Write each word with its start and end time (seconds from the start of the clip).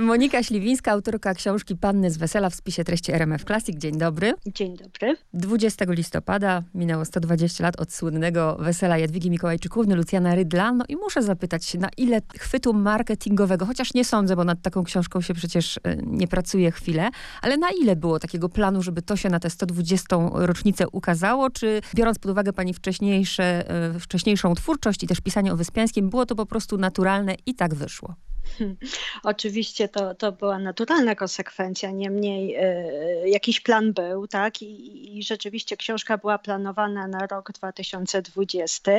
Monika 0.00 0.42
Śliwińska, 0.42 0.92
autorka 0.92 1.34
książki 1.34 1.76
Panny 1.76 2.10
z 2.10 2.16
Wesela 2.16 2.50
w 2.50 2.54
spisie 2.54 2.84
treści 2.84 3.12
RMF 3.12 3.44
Classic. 3.44 3.78
Dzień 3.78 3.98
dobry. 3.98 4.34
Dzień 4.46 4.76
dobry. 4.76 5.16
20 5.34 5.84
listopada 5.88 6.62
minęło 6.74 7.04
120 7.04 7.64
lat 7.64 7.80
od 7.80 7.92
słynnego 7.92 8.56
wesela 8.60 8.98
Jadwigi 8.98 9.30
Mikołajczykówny, 9.30 9.96
Lucjana 9.96 10.34
Rydla. 10.34 10.72
No 10.72 10.84
i 10.88 10.96
muszę 10.96 11.22
zapytać 11.22 11.64
się, 11.64 11.78
na 11.78 11.88
ile 11.96 12.20
chwytu 12.38 12.74
marketingowego, 12.74 13.66
chociaż 13.66 13.94
nie 13.94 14.04
sądzę, 14.04 14.36
bo 14.36 14.44
nad 14.44 14.62
taką 14.62 14.84
książką 14.84 15.20
się 15.20 15.34
przecież 15.34 15.80
e, 15.82 15.96
nie 15.96 16.28
pracuje 16.28 16.70
chwilę, 16.70 17.10
ale 17.42 17.56
na 17.56 17.68
ile 17.82 17.96
było 17.96 18.18
takiego 18.18 18.48
planu, 18.48 18.82
żeby 18.82 19.02
to 19.02 19.16
się 19.16 19.28
na 19.28 19.40
tę 19.40 19.50
120 19.50 20.16
rocznicę 20.34 20.88
ukazało? 20.88 21.50
Czy 21.50 21.80
biorąc 21.94 22.18
pod 22.18 22.30
uwagę 22.30 22.52
pani 22.52 22.74
wcześniejsze, 22.74 23.70
e, 23.70 24.00
wcześniejszą 24.00 24.54
twórczość 24.54 25.02
i 25.02 25.06
też 25.06 25.20
pisanie 25.20 25.52
o 25.52 25.56
Wyspiańskim, 25.56 26.10
było 26.10 26.26
to 26.26 26.34
po 26.34 26.46
prostu 26.46 26.78
naturalne 26.78 27.34
i 27.46 27.54
tak 27.54 27.74
wyszło? 27.74 28.14
Oczywiście 29.22 29.88
to, 29.88 30.14
to 30.14 30.32
była 30.32 30.58
naturalna 30.58 31.14
konsekwencja, 31.14 31.90
niemniej 31.90 32.56
y, 33.24 33.28
jakiś 33.28 33.60
plan 33.60 33.92
był, 33.92 34.26
tak? 34.26 34.62
I, 34.62 35.18
I, 35.18 35.22
rzeczywiście 35.22 35.76
książka 35.76 36.18
była 36.18 36.38
planowana 36.38 37.06
na 37.06 37.26
rok 37.26 37.52
2020, 37.52 38.92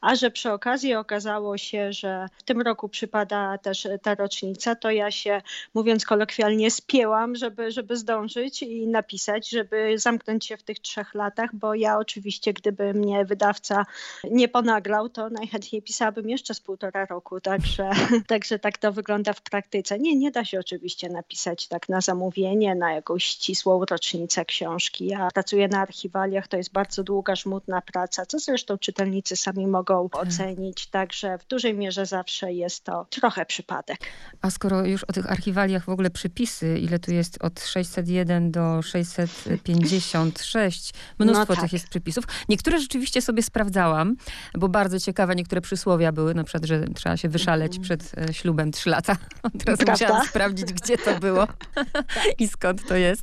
a 0.00 0.14
że 0.14 0.30
przy 0.30 0.52
okazji 0.52 0.94
okazało 0.94 1.58
się, 1.58 1.92
że 1.92 2.28
w 2.38 2.42
tym 2.42 2.60
roku 2.60 2.88
przypada 2.88 3.58
też 3.58 3.88
ta 4.02 4.14
rocznica, 4.14 4.74
to 4.74 4.90
ja 4.90 5.10
się, 5.10 5.42
mówiąc 5.74 6.04
kolokwialnie, 6.04 6.70
spięłam, 6.70 7.36
żeby, 7.36 7.70
żeby 7.70 7.96
zdążyć 7.96 8.62
i 8.62 8.86
napisać, 8.86 9.50
żeby 9.50 9.98
zamknąć 9.98 10.46
się 10.46 10.56
w 10.56 10.62
tych 10.62 10.78
trzech 10.78 11.14
latach, 11.14 11.50
bo 11.54 11.74
ja 11.74 11.98
oczywiście, 11.98 12.52
gdyby 12.52 12.94
mnie 12.94 13.24
wydawca 13.24 13.86
nie 14.30 14.48
ponaglał, 14.48 15.08
to 15.08 15.30
najchętniej 15.30 15.82
pisałabym 15.82 16.30
jeszcze 16.30 16.54
z 16.54 16.60
półtora 16.60 17.06
roku, 17.06 17.40
także, 17.40 17.90
także 18.26 18.58
tak 18.58 18.78
to 18.84 18.92
wygląda 18.92 19.32
w 19.32 19.42
praktyce. 19.42 19.98
Nie, 19.98 20.16
nie 20.16 20.30
da 20.30 20.44
się 20.44 20.60
oczywiście 20.60 21.08
napisać 21.08 21.68
tak 21.68 21.88
na 21.88 22.00
zamówienie, 22.00 22.74
na 22.74 22.92
jakąś 22.92 23.24
ścisłą 23.24 23.84
rocznicę 23.84 24.44
książki. 24.44 25.06
Ja 25.06 25.28
pracuję 25.34 25.68
na 25.68 25.80
archiwaliach, 25.80 26.48
to 26.48 26.56
jest 26.56 26.72
bardzo 26.72 27.02
długa, 27.02 27.36
żmudna 27.36 27.82
praca, 27.82 28.26
co 28.26 28.38
zresztą 28.38 28.78
czytelnicy 28.78 29.36
sami 29.36 29.66
mogą 29.66 30.08
ocenić, 30.12 30.86
także 30.86 31.38
w 31.38 31.46
dużej 31.46 31.74
mierze 31.74 32.06
zawsze 32.06 32.52
jest 32.52 32.84
to 32.84 33.06
trochę 33.10 33.46
przypadek. 33.46 33.98
A 34.40 34.50
skoro 34.50 34.86
już 34.86 35.04
o 35.04 35.12
tych 35.12 35.32
archiwaliach 35.32 35.84
w 35.84 35.88
ogóle 35.88 36.10
przypisy, 36.10 36.78
ile 36.78 36.98
tu 36.98 37.12
jest 37.12 37.44
od 37.44 37.60
601 37.60 38.50
do 38.50 38.82
656, 38.82 40.92
mnóstwo 41.18 41.46
no 41.48 41.54
tak. 41.54 41.60
tych 41.60 41.72
jest 41.72 41.88
przypisów. 41.88 42.24
Niektóre 42.48 42.80
rzeczywiście 42.80 43.22
sobie 43.22 43.42
sprawdzałam, 43.42 44.16
bo 44.54 44.68
bardzo 44.68 45.00
ciekawe 45.00 45.34
niektóre 45.34 45.60
przysłowia 45.60 46.12
były, 46.12 46.34
na 46.34 46.44
przykład, 46.44 46.64
że 46.64 46.84
trzeba 46.94 47.16
się 47.16 47.28
wyszaleć 47.28 47.72
mm. 47.72 47.82
przed 47.82 48.12
e, 48.18 48.34
ślubem 48.34 48.73
trzy 48.74 48.90
lata. 48.90 49.16
Teraz 49.64 49.78
Prawda? 49.78 49.92
musiałam 49.92 50.26
sprawdzić, 50.26 50.72
gdzie 50.72 50.98
to 50.98 51.20
było 51.20 51.46
i 52.38 52.48
skąd 52.48 52.88
to 52.88 52.96
jest. 52.96 53.22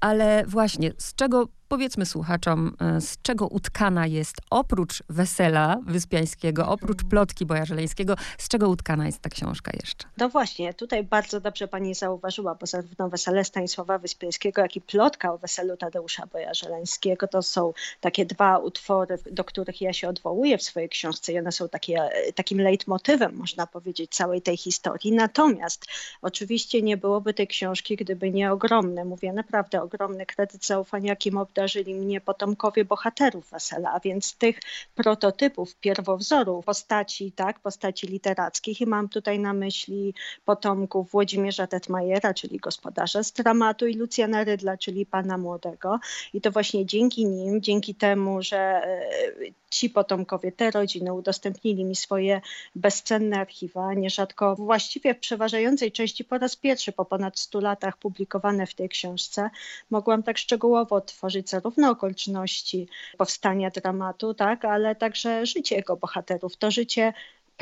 Ale 0.00 0.44
właśnie, 0.46 0.92
z 0.98 1.14
czego 1.14 1.48
Powiedzmy 1.70 2.06
słuchaczom, 2.06 2.76
e, 2.80 3.00
z 3.00 3.22
czego 3.22 3.46
utkana 3.46 4.06
jest 4.06 4.36
oprócz 4.50 5.02
wesela 5.08 5.78
wyspiańskiego, 5.86 6.68
oprócz 6.68 7.04
plotki 7.04 7.46
bojarzeleńskiego, 7.46 8.14
z 8.38 8.48
czego 8.48 8.68
utkana 8.68 9.06
jest 9.06 9.20
ta 9.20 9.30
książka 9.30 9.72
jeszcze? 9.80 10.04
No 10.16 10.28
właśnie, 10.28 10.74
tutaj 10.74 11.04
bardzo 11.04 11.40
dobrze 11.40 11.68
pani 11.68 11.94
zauważyła, 11.94 12.54
bo 12.54 12.66
zarówno 12.66 13.08
wesele 13.08 13.44
Stanisława 13.44 13.98
Wyspiańskiego, 13.98 14.62
jak 14.62 14.76
i 14.76 14.80
plotka 14.80 15.32
o 15.32 15.38
weselu 15.38 15.76
Tadeusza 15.76 16.26
Bojarzeleńskiego 16.26 17.28
to 17.28 17.42
są 17.42 17.72
takie 18.00 18.26
dwa 18.26 18.58
utwory, 18.58 19.18
do 19.32 19.44
których 19.44 19.80
ja 19.80 19.92
się 19.92 20.08
odwołuję 20.08 20.58
w 20.58 20.62
swojej 20.62 20.88
książce 20.88 21.32
i 21.32 21.38
one 21.38 21.52
są 21.52 21.68
takie, 21.68 21.94
e, 21.96 22.32
takim 22.32 22.60
leitmotywem, 22.60 23.36
można 23.36 23.66
powiedzieć, 23.66 24.10
całej 24.10 24.42
tej 24.42 24.56
historii. 24.56 25.12
Natomiast 25.12 25.86
oczywiście 26.22 26.82
nie 26.82 26.96
byłoby 26.96 27.34
tej 27.34 27.46
książki, 27.46 27.96
gdyby 27.96 28.30
nie 28.30 28.52
ogromny, 28.52 29.04
mówię 29.04 29.32
naprawdę 29.32 29.82
ogromny 29.82 30.26
kredyt 30.26 30.66
zaufania, 30.66 31.10
jakim 31.10 31.36
obdarzył 31.36 31.59
obdarzyli 31.60 31.94
mnie 31.94 32.20
potomkowie 32.20 32.84
bohaterów 32.84 33.50
wesela, 33.50 33.92
a 33.92 34.00
więc 34.00 34.36
tych 34.36 34.60
prototypów, 34.94 35.76
pierwowzorów 35.76 36.64
postaci, 36.64 37.32
tak, 37.32 37.60
postaci 37.60 38.06
literackich. 38.06 38.80
I 38.80 38.86
mam 38.86 39.08
tutaj 39.08 39.38
na 39.38 39.52
myśli 39.52 40.14
potomków 40.44 41.10
Włodzimierza 41.10 41.66
Tetmajera, 41.66 42.34
czyli 42.34 42.58
gospodarza 42.58 43.22
z 43.22 43.32
dramatu 43.32 43.86
i 43.86 43.94
Lucjana 43.94 44.44
Rydla, 44.44 44.76
czyli 44.76 45.06
pana 45.06 45.38
młodego. 45.38 45.98
I 46.34 46.40
to 46.40 46.50
właśnie 46.50 46.86
dzięki 46.86 47.26
nim, 47.26 47.62
dzięki 47.62 47.94
temu, 47.94 48.42
że 48.42 48.58
e, 48.58 49.59
ci 49.70 49.90
potomkowie, 49.90 50.52
te 50.52 50.70
rodziny 50.70 51.12
udostępnili 51.12 51.84
mi 51.84 51.96
swoje 51.96 52.40
bezcenne 52.74 53.40
archiwa, 53.40 53.94
nierzadko 53.94 54.56
właściwie 54.56 55.14
w 55.14 55.18
przeważającej 55.18 55.92
części 55.92 56.24
po 56.24 56.38
raz 56.38 56.56
pierwszy 56.56 56.92
po 56.92 57.04
ponad 57.04 57.38
100 57.38 57.60
latach 57.60 57.96
publikowane 57.96 58.66
w 58.66 58.74
tej 58.74 58.88
książce, 58.88 59.50
mogłam 59.90 60.22
tak 60.22 60.38
szczegółowo 60.38 60.96
otworzyć 60.96 61.50
zarówno 61.50 61.90
okoliczności 61.90 62.88
powstania 63.18 63.70
dramatu, 63.70 64.34
tak, 64.34 64.64
ale 64.64 64.94
także 64.94 65.46
życie 65.46 65.76
jego 65.76 65.96
bohaterów. 65.96 66.56
To 66.56 66.70
życie 66.70 67.12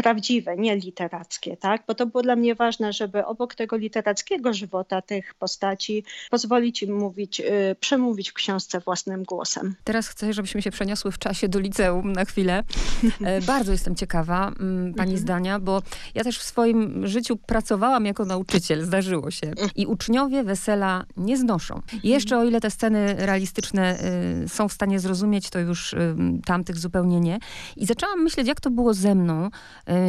prawdziwe, 0.02 0.56
nie 0.56 0.76
literackie, 0.76 1.56
tak? 1.56 1.82
Bo 1.86 1.94
to 1.94 2.06
było 2.06 2.22
dla 2.22 2.36
mnie 2.36 2.54
ważne, 2.54 2.92
żeby 2.92 3.26
obok 3.26 3.54
tego 3.54 3.76
literackiego 3.76 4.52
żywota 4.52 5.02
tych 5.02 5.34
postaci 5.34 6.04
pozwolić 6.30 6.82
im 6.82 6.96
mówić, 6.96 7.38
yy, 7.38 7.76
przemówić 7.80 8.30
w 8.30 8.34
książce 8.34 8.80
własnym 8.80 9.24
głosem. 9.24 9.74
Teraz 9.84 10.08
chcę, 10.08 10.32
żebyśmy 10.32 10.62
się 10.62 10.70
przeniosły 10.70 11.12
w 11.12 11.18
czasie 11.18 11.48
do 11.48 11.58
liceum 11.58 12.12
na 12.12 12.24
chwilę. 12.24 12.64
E, 13.24 13.40
bardzo 13.52 13.72
jestem 13.72 13.96
ciekawa 13.96 14.48
mm, 14.48 14.94
pani 14.94 15.10
mhm. 15.10 15.18
zdania, 15.18 15.58
bo 15.58 15.82
ja 16.14 16.24
też 16.24 16.38
w 16.38 16.42
swoim 16.42 17.06
życiu 17.06 17.36
pracowałam 17.36 18.06
jako 18.06 18.24
nauczyciel, 18.24 18.84
zdarzyło 18.84 19.30
się. 19.30 19.52
I 19.76 19.86
uczniowie 19.86 20.44
wesela 20.44 21.04
nie 21.16 21.36
znoszą. 21.36 21.82
I 22.02 22.08
jeszcze 22.08 22.38
o 22.38 22.44
ile 22.44 22.60
te 22.60 22.70
sceny 22.70 23.14
realistyczne 23.18 23.98
y, 24.44 24.48
są 24.48 24.68
w 24.68 24.72
stanie 24.72 25.00
zrozumieć, 25.00 25.50
to 25.50 25.58
już 25.58 25.92
y, 25.92 26.16
tamtych 26.46 26.76
zupełnie 26.76 27.20
nie. 27.20 27.38
I 27.76 27.86
zaczęłam 27.86 28.22
myśleć, 28.22 28.48
jak 28.48 28.60
to 28.60 28.70
było 28.70 28.94
ze 28.94 29.14
mną, 29.14 29.50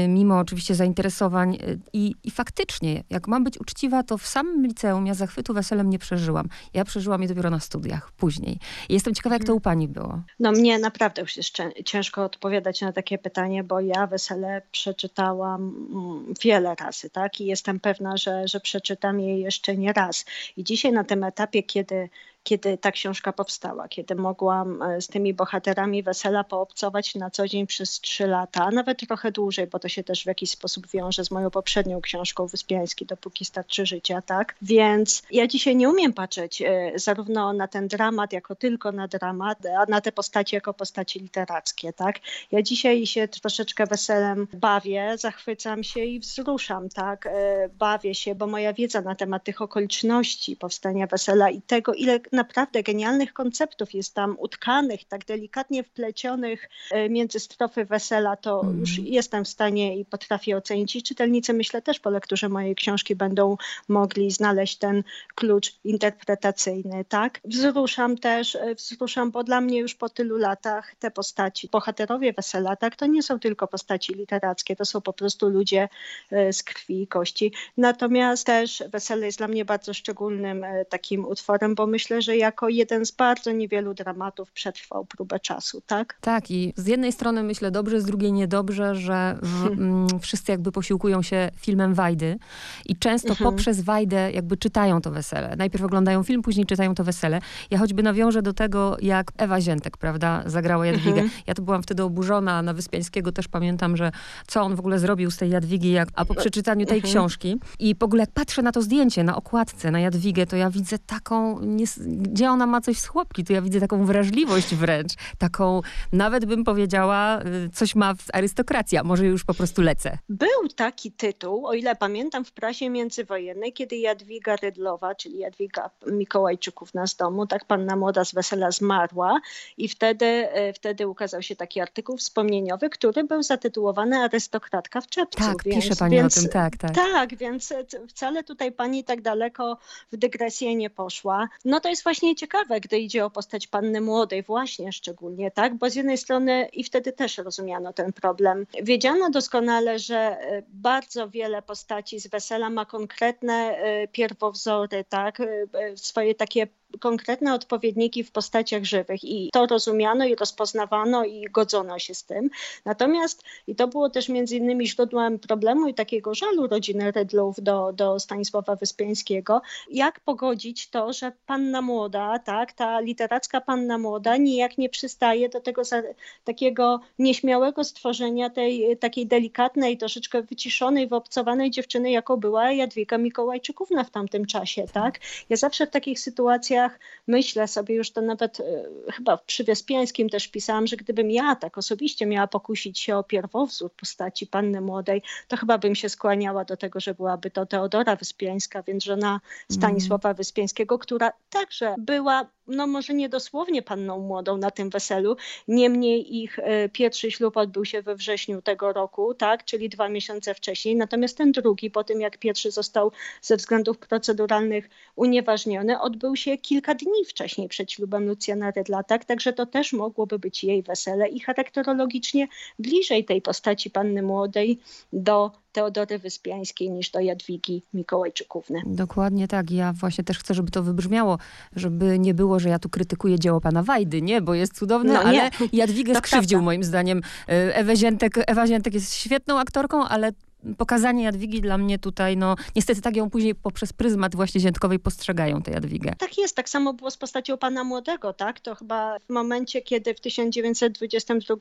mimo 0.07 0.40
oczywiście 0.40 0.75
zainteresowań. 0.75 1.56
E, 1.56 1.57
I, 1.94 2.16
I 2.23 2.31
faktycznie, 2.31 3.03
jak 3.09 3.28
mam 3.28 3.44
być 3.44 3.59
uczciwa, 3.59 4.03
to 4.03 4.17
w 4.17 4.28
samym 4.28 4.66
liceum 4.66 5.07
ja 5.07 5.13
zachwytu 5.13 5.53
weselem 5.53 5.90
nie 5.90 6.00
przeżyłam. 6.00 6.47
Ja 6.73 6.85
przeżyłam 6.85 7.22
je 7.22 7.28
dopiero 7.28 7.50
na 7.50 7.59
studiach, 7.59 8.12
później. 8.12 8.59
I 8.89 8.94
jestem 8.94 9.16
ciekawa, 9.16 9.35
jak 9.35 9.44
to 9.44 9.56
u 9.56 9.59
pani 9.59 9.88
było. 9.88 10.22
No 10.39 10.51
mnie 10.51 10.79
naprawdę 10.79 11.22
już 11.22 11.38
jest 11.38 11.57
ciężko 11.85 12.23
odpowiadać 12.23 12.81
na 12.81 12.94
takie 12.94 13.18
pytanie, 13.18 13.63
bo 13.63 13.79
ja 13.79 14.07
wesele 14.07 14.62
przeczytałam 14.72 15.62
mm, 15.62 16.34
wiele 16.41 16.75
razy, 16.75 17.09
tak? 17.09 17.41
I 17.41 17.45
jestem 17.45 17.79
pewna, 17.79 18.18
że, 18.18 18.47
że 18.47 18.59
przeczytam 18.59 19.19
je 19.19 19.39
jeszcze 19.39 19.78
nie 19.78 19.94
raz. 19.94 20.25
I 20.57 20.63
dzisiaj 20.63 20.91
na 20.91 21.03
tym 21.03 21.23
etapie, 21.23 21.63
kiedy 21.63 22.09
kiedy 22.44 22.77
ta 22.77 22.91
książka 22.91 23.33
powstała, 23.33 23.88
kiedy 23.88 24.16
mogłam 24.16 24.81
e, 24.81 25.01
z 25.01 25.07
tymi 25.07 25.33
bohaterami 25.33 26.03
wesela 26.03 26.44
poobcować 26.44 27.16
na 27.16 27.29
co 27.29 27.47
dzień 27.47 27.67
przez 27.67 28.00
trzy 28.00 28.27
lata, 28.27 28.66
a 28.66 28.72
nawet 28.72 29.07
trochę 29.07 29.31
dłużej, 29.31 29.67
bo 29.67 29.79
to 29.79 29.89
się 29.89 30.03
też 30.03 30.23
w 30.23 30.25
jakiś 30.25 30.51
sposób 30.51 30.88
wiąże 30.88 31.25
z 31.25 31.31
moją 31.31 31.50
poprzednią 31.50 32.01
książką 32.01 32.47
Wyspiański, 32.47 33.05
dopóki 33.05 33.45
starczy 33.45 33.85
życia, 33.85 34.22
tak? 34.22 34.55
Więc 34.61 35.23
ja 35.31 35.47
dzisiaj 35.47 35.75
nie 35.75 35.89
umiem 35.89 36.13
patrzeć 36.13 36.61
e, 36.61 36.91
zarówno 36.95 37.53
na 37.53 37.67
ten 37.67 37.88
dramat 37.88 38.33
jako 38.33 38.56
tylko 38.56 38.91
na 38.91 39.07
dramat, 39.07 39.66
a 39.66 39.85
na 39.85 40.01
te 40.01 40.11
postaci 40.11 40.56
jako 40.56 40.73
postaci 40.73 41.19
literackie, 41.19 41.94
tak? 41.94 42.19
Ja 42.51 42.61
dzisiaj 42.61 43.06
się 43.06 43.27
troszeczkę 43.27 43.85
weselem 43.85 44.47
bawię, 44.53 45.17
zachwycam 45.17 45.83
się 45.83 46.00
i 46.00 46.19
wzruszam, 46.19 46.89
tak? 46.89 47.25
E, 47.25 47.69
bawię 47.69 48.16
się, 48.16 48.35
bo 48.35 48.47
moja 48.47 48.73
wiedza 48.73 49.01
na 49.01 49.16
temat 49.16 49.44
tych 49.44 49.61
okoliczności 49.61 50.56
powstania 50.56 51.07
wesela 51.07 51.50
i 51.50 51.61
tego, 51.61 51.94
ile 51.94 52.19
naprawdę 52.31 52.84
genialnych 52.84 53.34
konceptów 53.34 53.94
jest 53.94 54.13
tam 54.13 54.35
utkanych, 54.40 55.06
tak 55.06 55.25
delikatnie 55.25 55.84
wplecionych 55.84 56.69
e, 56.91 57.09
między 57.09 57.40
strofy 57.40 57.85
wesela, 57.85 58.35
to 58.35 58.62
mm. 58.63 58.79
już 58.79 58.97
jestem 58.97 59.45
w 59.45 59.47
stanie 59.47 59.97
i 59.97 60.06
potrafię 60.06 60.57
ocenić. 60.57 60.95
I 60.95 61.03
czytelnicy, 61.03 61.53
myślę, 61.53 61.81
też 61.81 62.00
po 62.00 62.09
lekturze 62.09 62.50
mojej 62.50 62.75
książki 62.75 63.16
będą 63.16 63.57
mogli 63.88 64.31
znaleźć 64.31 64.78
ten 64.78 65.03
klucz 65.36 65.75
interpretacyjny, 65.83 67.06
tak? 67.06 67.39
Wzruszam 67.45 68.18
też, 68.18 68.56
e, 68.56 68.75
wzruszam, 68.75 69.31
bo 69.31 69.44
dla 69.44 69.62
mnie 69.62 69.80
już 69.80 69.95
po 69.95 70.09
tylu 70.09 70.38
latach 70.38 70.95
te 71.00 71.12
postaci, 71.12 71.69
bohaterowie 71.71 72.33
wesela, 72.33 72.75
tak, 72.75 72.95
to 72.95 73.06
nie 73.06 73.24
są 73.24 73.39
tylko 73.39 73.68
postaci 73.68 74.13
literackie, 74.13 74.75
to 74.75 74.86
są 74.86 75.01
po 75.01 75.13
prostu 75.13 75.50
ludzie 75.50 75.89
e, 76.31 76.53
z 76.53 76.63
krwi 76.63 77.01
i 77.01 77.07
kości. 77.07 77.53
Natomiast 77.77 78.45
też 78.45 78.83
wesele 78.89 79.25
jest 79.25 79.38
dla 79.38 79.48
mnie 79.48 79.65
bardzo 79.65 79.94
szczególnym 79.94 80.65
takim 80.89 81.25
utworem, 81.25 81.75
bo 81.75 81.88
myślę, 81.88 82.19
myślę, 82.19 82.33
że 82.33 82.38
jako 82.38 82.69
jeden 82.69 83.06
z 83.06 83.12
bardzo 83.12 83.51
niewielu 83.51 83.94
dramatów 83.94 84.51
przetrwał 84.51 85.06
próbę 85.06 85.39
czasu, 85.39 85.81
tak? 85.88 86.18
Tak 86.21 86.51
i 86.51 86.74
z 86.77 86.88
jednej 86.88 87.12
strony 87.12 87.44
myślę 87.44 87.71
dobrze, 87.71 88.01
z 88.01 88.06
drugiej 88.06 88.31
niedobrze, 88.33 88.95
że 88.95 89.38
Hmm. 89.63 89.74
mm, 89.80 90.19
wszyscy 90.19 90.51
jakby 90.51 90.71
posiłkują 90.71 91.21
się 91.21 91.50
filmem 91.56 91.94
Wajdy 91.94 92.38
i 92.86 92.95
często 92.95 93.30
Mhm. 93.30 93.51
poprzez 93.51 93.81
Wajdę 93.81 94.31
jakby 94.31 94.57
czytają 94.57 95.01
to 95.01 95.12
wesele. 95.12 95.56
Najpierw 95.57 95.83
oglądają 95.83 96.24
film, 96.24 96.42
później 96.42 96.66
czytają 96.66 96.95
to 96.95 97.04
wesele. 97.04 97.42
Ja 97.71 97.77
choćby 97.77 98.04
nawiążę 98.04 98.42
do 98.42 98.54
tego, 98.54 98.98
jak 99.01 99.31
Ewa 99.38 99.62
Ziętek, 99.62 99.98
prawda, 99.98 100.44
zagrała 100.45 100.86
Jadwigę. 100.86 101.22
Mhm. 101.22 101.30
Ja 101.48 101.54
to 101.54 101.62
byłam 101.62 101.83
wtedy 101.83 102.04
oburzona, 102.04 102.62
na 102.62 102.74
Wyspiańskiego 102.74 103.31
też 103.31 103.48
pamiętam, 103.48 103.98
że 103.98 104.12
co 104.48 104.62
on 104.62 104.75
w 104.75 104.80
ogóle 104.80 105.00
zrobił 105.00 105.31
z 105.31 105.38
tej 105.38 105.50
Jadwigi, 105.50 105.92
jak, 105.92 106.10
a 106.15 106.25
po 106.25 106.36
przeczytaniu 106.36 106.86
tej 106.86 106.98
Mhm. 106.98 107.12
książki 107.13 107.57
i 107.80 107.95
w 107.95 108.04
ogóle 108.04 108.24
jak 108.24 108.31
patrzę 108.31 108.62
na 108.62 108.72
to 108.72 108.81
zdjęcie, 108.81 109.24
na 109.24 109.36
okładce, 109.36 109.92
na 109.92 110.00
Jadwigę, 110.00 110.45
to 110.45 110.56
ja 110.56 110.69
widzę 110.69 111.00
taką, 111.00 111.60
nies- 111.60 112.00
gdzie 112.09 112.50
ona 112.50 112.67
ma 112.67 112.81
coś 112.81 112.97
z 113.00 113.07
chłopki, 113.07 113.44
to 113.44 113.53
ja 113.53 113.61
widzę 113.61 113.79
taką 113.79 114.06
wrażliwość 114.06 114.75
wręcz, 114.75 115.13
taką, 115.38 115.81
nawet 116.13 116.45
bym 116.45 116.63
powiedziała, 116.63 117.41
y, 117.41 117.69
coś 117.73 117.95
ma 117.95 118.13
w 118.13 118.23
arystokracja, 118.33 119.03
może 119.03 119.25
już 119.25 119.44
po 119.44 119.53
prostu 119.53 119.81
lecę. 119.81 120.17
Był 120.29 120.69
taki 120.75 121.11
tytuł, 121.11 121.67
o 121.67 121.73
ile 121.73 121.95
pamiętam, 121.95 122.45
w 122.45 122.51
prasie 122.51 122.89
międzywojennej, 122.89 123.73
kiedy 123.73 123.97
Jadwiga 123.97 124.56
Rydlowa, 124.56 125.15
czyli 125.15 125.39
Jadwiga 125.39 125.89
Mikołajczykówna 126.07 127.07
z 127.07 127.15
domu, 127.15 127.47
tak 127.47 127.65
panna 127.65 127.95
młoda 127.95 128.25
z 128.25 128.33
wesela 128.33 128.71
zmarła 128.71 129.39
i 129.77 129.88
wtedy, 129.88 130.25
e, 130.25 130.73
wtedy 130.73 131.07
ukazał 131.07 131.41
się 131.41 131.55
taki 131.55 131.81
artykuł 131.81 132.17
wspomnieniowy, 132.17 132.89
który 132.89 133.23
był 133.23 133.44
zatytułowany 133.44 134.17
Arystokratka 134.17 135.01
w 135.01 135.07
czepcu. 135.07 135.44
Tak, 135.44 135.63
więc, 135.65 135.83
pisze 135.83 135.95
pani 135.95 136.15
więc, 136.15 136.38
o 136.38 136.41
tym, 136.41 136.50
tak, 136.50 136.77
tak. 136.77 136.95
Tak, 136.95 137.35
więc 137.35 137.73
wcale 138.09 138.44
tutaj 138.44 138.71
pani 138.71 139.03
tak 139.03 139.21
daleko 139.21 139.77
w 140.12 140.17
dygresję 140.17 140.75
nie 140.75 140.89
poszła. 140.89 141.50
No 141.65 141.79
to 141.79 141.89
jest 141.89 141.99
właśnie 142.04 142.36
ciekawe, 142.36 142.80
gdy 142.80 143.00
idzie 143.00 143.25
o 143.25 143.30
postać 143.30 143.68
panny 143.68 144.01
młodej, 144.01 144.44
właśnie 144.44 144.92
szczególnie, 144.92 145.51
tak? 145.51 145.75
Bo 145.75 145.90
z 145.90 145.96
jednej 145.96 146.18
strony 146.18 146.69
i 146.74 146.84
wtedy 146.84 147.12
też 147.12 147.38
rozumiano 147.38 147.94
ten 147.94 148.13
problem. 148.13 148.66
Wiedziano 148.84 149.30
doskonale, 149.30 150.00
że 150.00 150.18
e, 150.18 150.63
bardzo 150.68 151.30
wiele 151.30 151.62
postaci 151.62 152.19
z 152.19 152.28
wesela 152.28 152.69
ma 152.69 152.86
konkretne 152.86 153.54
e, 153.54 154.07
pierwowzory, 154.07 155.06
tak? 155.10 155.40
E, 155.40 155.48
Swoje 155.96 156.36
takie 156.36 156.68
konkretne 157.00 157.53
odpowiedniki 157.53 158.24
w 158.24 158.31
postaciach 158.31 158.83
żywych 158.83 159.24
i 159.24 159.50
to 159.53 159.65
rozumiano 159.65 160.25
i 160.25 160.36
rozpoznawano 160.36 161.25
i 161.25 161.45
godzono 161.51 162.00
się 162.00 162.13
z 162.13 162.24
tym. 162.24 162.50
Natomiast, 162.86 163.44
i 163.68 163.75
to 163.75 163.88
było 163.88 164.09
też 164.09 164.30
między 164.30 164.57
innymi 164.57 164.88
źródłem 164.88 165.39
problemu 165.39 165.88
i 165.88 165.94
takiego 165.94 166.36
żalu 166.36 166.68
rodziny 166.68 167.12
Rydlów 167.12 167.56
do, 167.62 167.94
do 167.94 168.19
Stanisława 168.19 168.75
Wyspiańskiego, 168.75 169.62
jak 169.91 170.19
pogodzić 170.19 170.89
to, 170.89 171.13
że 171.13 171.31
panna 171.45 171.81
młoda, 171.81 172.39
tak, 172.39 172.74
ta 172.74 173.00
literacka 173.00 173.62
panna 173.62 173.97
młoda 173.97 174.38
nijak 174.38 174.77
nie 174.77 174.89
przystaje 174.89 175.50
do 175.50 175.62
tego 175.62 175.83
za, 175.83 176.01
takiego 176.44 177.00
nieśmiałego 177.19 177.83
stworzenia 177.83 178.50
tej 178.50 178.97
takiej 178.97 179.27
delikatnej, 179.27 179.97
troszeczkę 179.97 180.41
wyciszonej, 180.41 181.07
wyobcowanej 181.07 181.71
dziewczyny, 181.71 182.12
jaką 182.12 182.38
była 182.38 182.71
Jadwiga 182.71 183.18
Mikołajczykówna 183.18 184.03
w 184.03 184.09
tamtym 184.09 184.45
czasie, 184.45 184.86
tak? 184.94 185.19
Ja 185.50 185.57
zawsze 185.57 185.88
w 185.88 185.89
takich 185.89 186.19
sytuacjach 186.19 186.78
myślę 187.27 187.67
sobie, 187.67 187.95
już 187.95 188.11
to 188.11 188.21
nawet 188.21 188.59
e, 188.59 188.63
chyba 189.11 189.37
przy 189.37 189.63
Wyspiańskim 189.63 190.29
też 190.29 190.47
pisałam, 190.47 190.87
że 190.87 190.97
gdybym 190.97 191.31
ja 191.31 191.55
tak 191.55 191.77
osobiście 191.77 192.25
miała 192.25 192.47
pokusić 192.47 192.99
się 192.99 193.17
o 193.17 193.23
pierwowzór 193.23 193.91
postaci 193.91 194.47
panny 194.47 194.81
młodej, 194.81 195.21
to 195.47 195.57
chyba 195.57 195.77
bym 195.77 195.95
się 195.95 196.09
skłaniała 196.09 196.65
do 196.65 196.77
tego, 196.77 196.99
że 196.99 197.13
byłaby 197.13 197.51
to 197.51 197.65
Teodora 197.65 198.15
Wyspiańska, 198.15 198.83
więc 198.83 199.03
żona 199.03 199.39
Stanisława 199.71 200.33
Wyspiańskiego, 200.33 200.99
która 200.99 201.31
także 201.49 201.95
była, 201.97 202.45
no 202.69 202.88
może 202.88 203.13
nie 203.13 203.30
dosłownie 203.30 203.81
panną 203.81 204.19
młodą 204.19 204.57
na 204.57 204.71
tym 204.71 204.89
weselu, 204.89 205.36
niemniej 205.68 206.36
ich 206.38 206.60
e, 206.60 206.89
pierwszy 206.89 207.31
ślub 207.31 207.57
odbył 207.57 207.86
się 207.86 208.01
we 208.01 208.16
wrześniu 208.16 208.62
tego 208.62 208.94
roku, 208.94 209.33
tak, 209.33 209.66
czyli 209.66 209.89
dwa 209.89 210.10
miesiące 210.10 210.54
wcześniej, 210.54 210.95
natomiast 210.95 211.38
ten 211.38 211.51
drugi, 211.51 211.92
po 211.92 212.04
tym 212.04 212.21
jak 212.21 212.38
pierwszy 212.38 212.71
został 212.71 213.12
ze 213.42 213.57
względów 213.57 213.98
proceduralnych 213.98 214.89
unieważniony, 215.16 216.01
odbył 216.01 216.36
się 216.36 216.57
kilka 216.57 216.95
dni 216.95 217.25
wcześniej 217.27 217.69
przed 217.69 217.92
ślubem 217.92 218.27
Lucjana 218.27 218.72
Rydla, 218.72 219.04
tak, 219.04 219.25
także 219.25 219.54
to 219.54 219.65
też 219.65 219.94
mogłoby 219.94 220.39
być 220.39 220.63
jej 220.63 220.83
wesele 220.83 221.27
i 221.30 221.39
charakterologicznie 221.39 222.48
bliżej 222.80 223.25
tej 223.25 223.42
postaci 223.42 223.89
panny 223.89 224.22
młodej 224.22 224.80
do 225.13 225.51
Teodory 225.71 226.19
Wyspiańskiej 226.19 226.92
niż 226.92 227.10
do 227.12 227.19
Jadwigi 227.19 227.83
Mikołajczykówny. 227.94 228.81
Dokładnie 228.86 229.48
tak. 229.48 229.71
Ja 229.71 229.94
właśnie 229.94 230.24
też 230.24 230.39
chcę, 230.39 230.54
żeby 230.54 230.71
to 230.71 230.83
wybrzmiało, 230.83 231.38
żeby 231.75 232.19
nie 232.19 232.33
było, 232.33 232.60
że 232.60 232.69
ja 232.69 232.80
tu 232.80 232.89
krytykuję 232.89 233.39
dzieło 233.39 233.62
pana 233.62 233.83
Wajdy, 233.83 234.21
nie, 234.21 234.42
bo 234.42 234.54
jest 234.54 234.77
cudowne, 234.77 235.13
No 235.13 235.19
ale 235.19 235.50
Jadwigę 235.74 236.16
skrzywdził 236.16 236.57
prawda. 236.57 236.66
moim 236.66 236.83
zdaniem. 236.83 237.21
E, 237.50 237.75
Ewę 237.75 237.95
Ziętek, 237.95 238.33
Ewa 238.48 238.68
Ziętek 238.68 238.94
jest 238.94 239.13
świetną 239.13 239.60
aktorką, 239.60 240.07
ale 240.07 240.31
pokazanie 240.77 241.23
Jadwigi 241.23 241.61
dla 241.61 241.77
mnie 241.77 242.00
tutaj, 242.00 242.38
no 242.38 242.56
niestety 242.75 243.01
tak 243.01 243.15
ją 243.15 243.29
później 243.29 243.56
poprzez 243.56 243.94
pryzmat 243.94 244.35
właśnie 244.35 244.61
Ziętkowej 244.61 245.00
postrzegają 245.00 245.61
tę 245.61 245.71
Jadwigę. 245.71 246.13
Tak 246.17 246.38
jest, 246.38 246.56
tak 246.56 246.69
samo 246.69 246.94
było 246.94 247.11
z 247.11 247.17
postacią 247.17 247.57
pana 247.57 247.83
młodego, 247.83 248.33
tak? 248.33 248.59
To 248.59 248.75
chyba 248.75 249.19
w 249.19 249.29
momencie, 249.29 249.81
kiedy 249.81 250.13
w 250.13 250.19
1922 250.19 251.56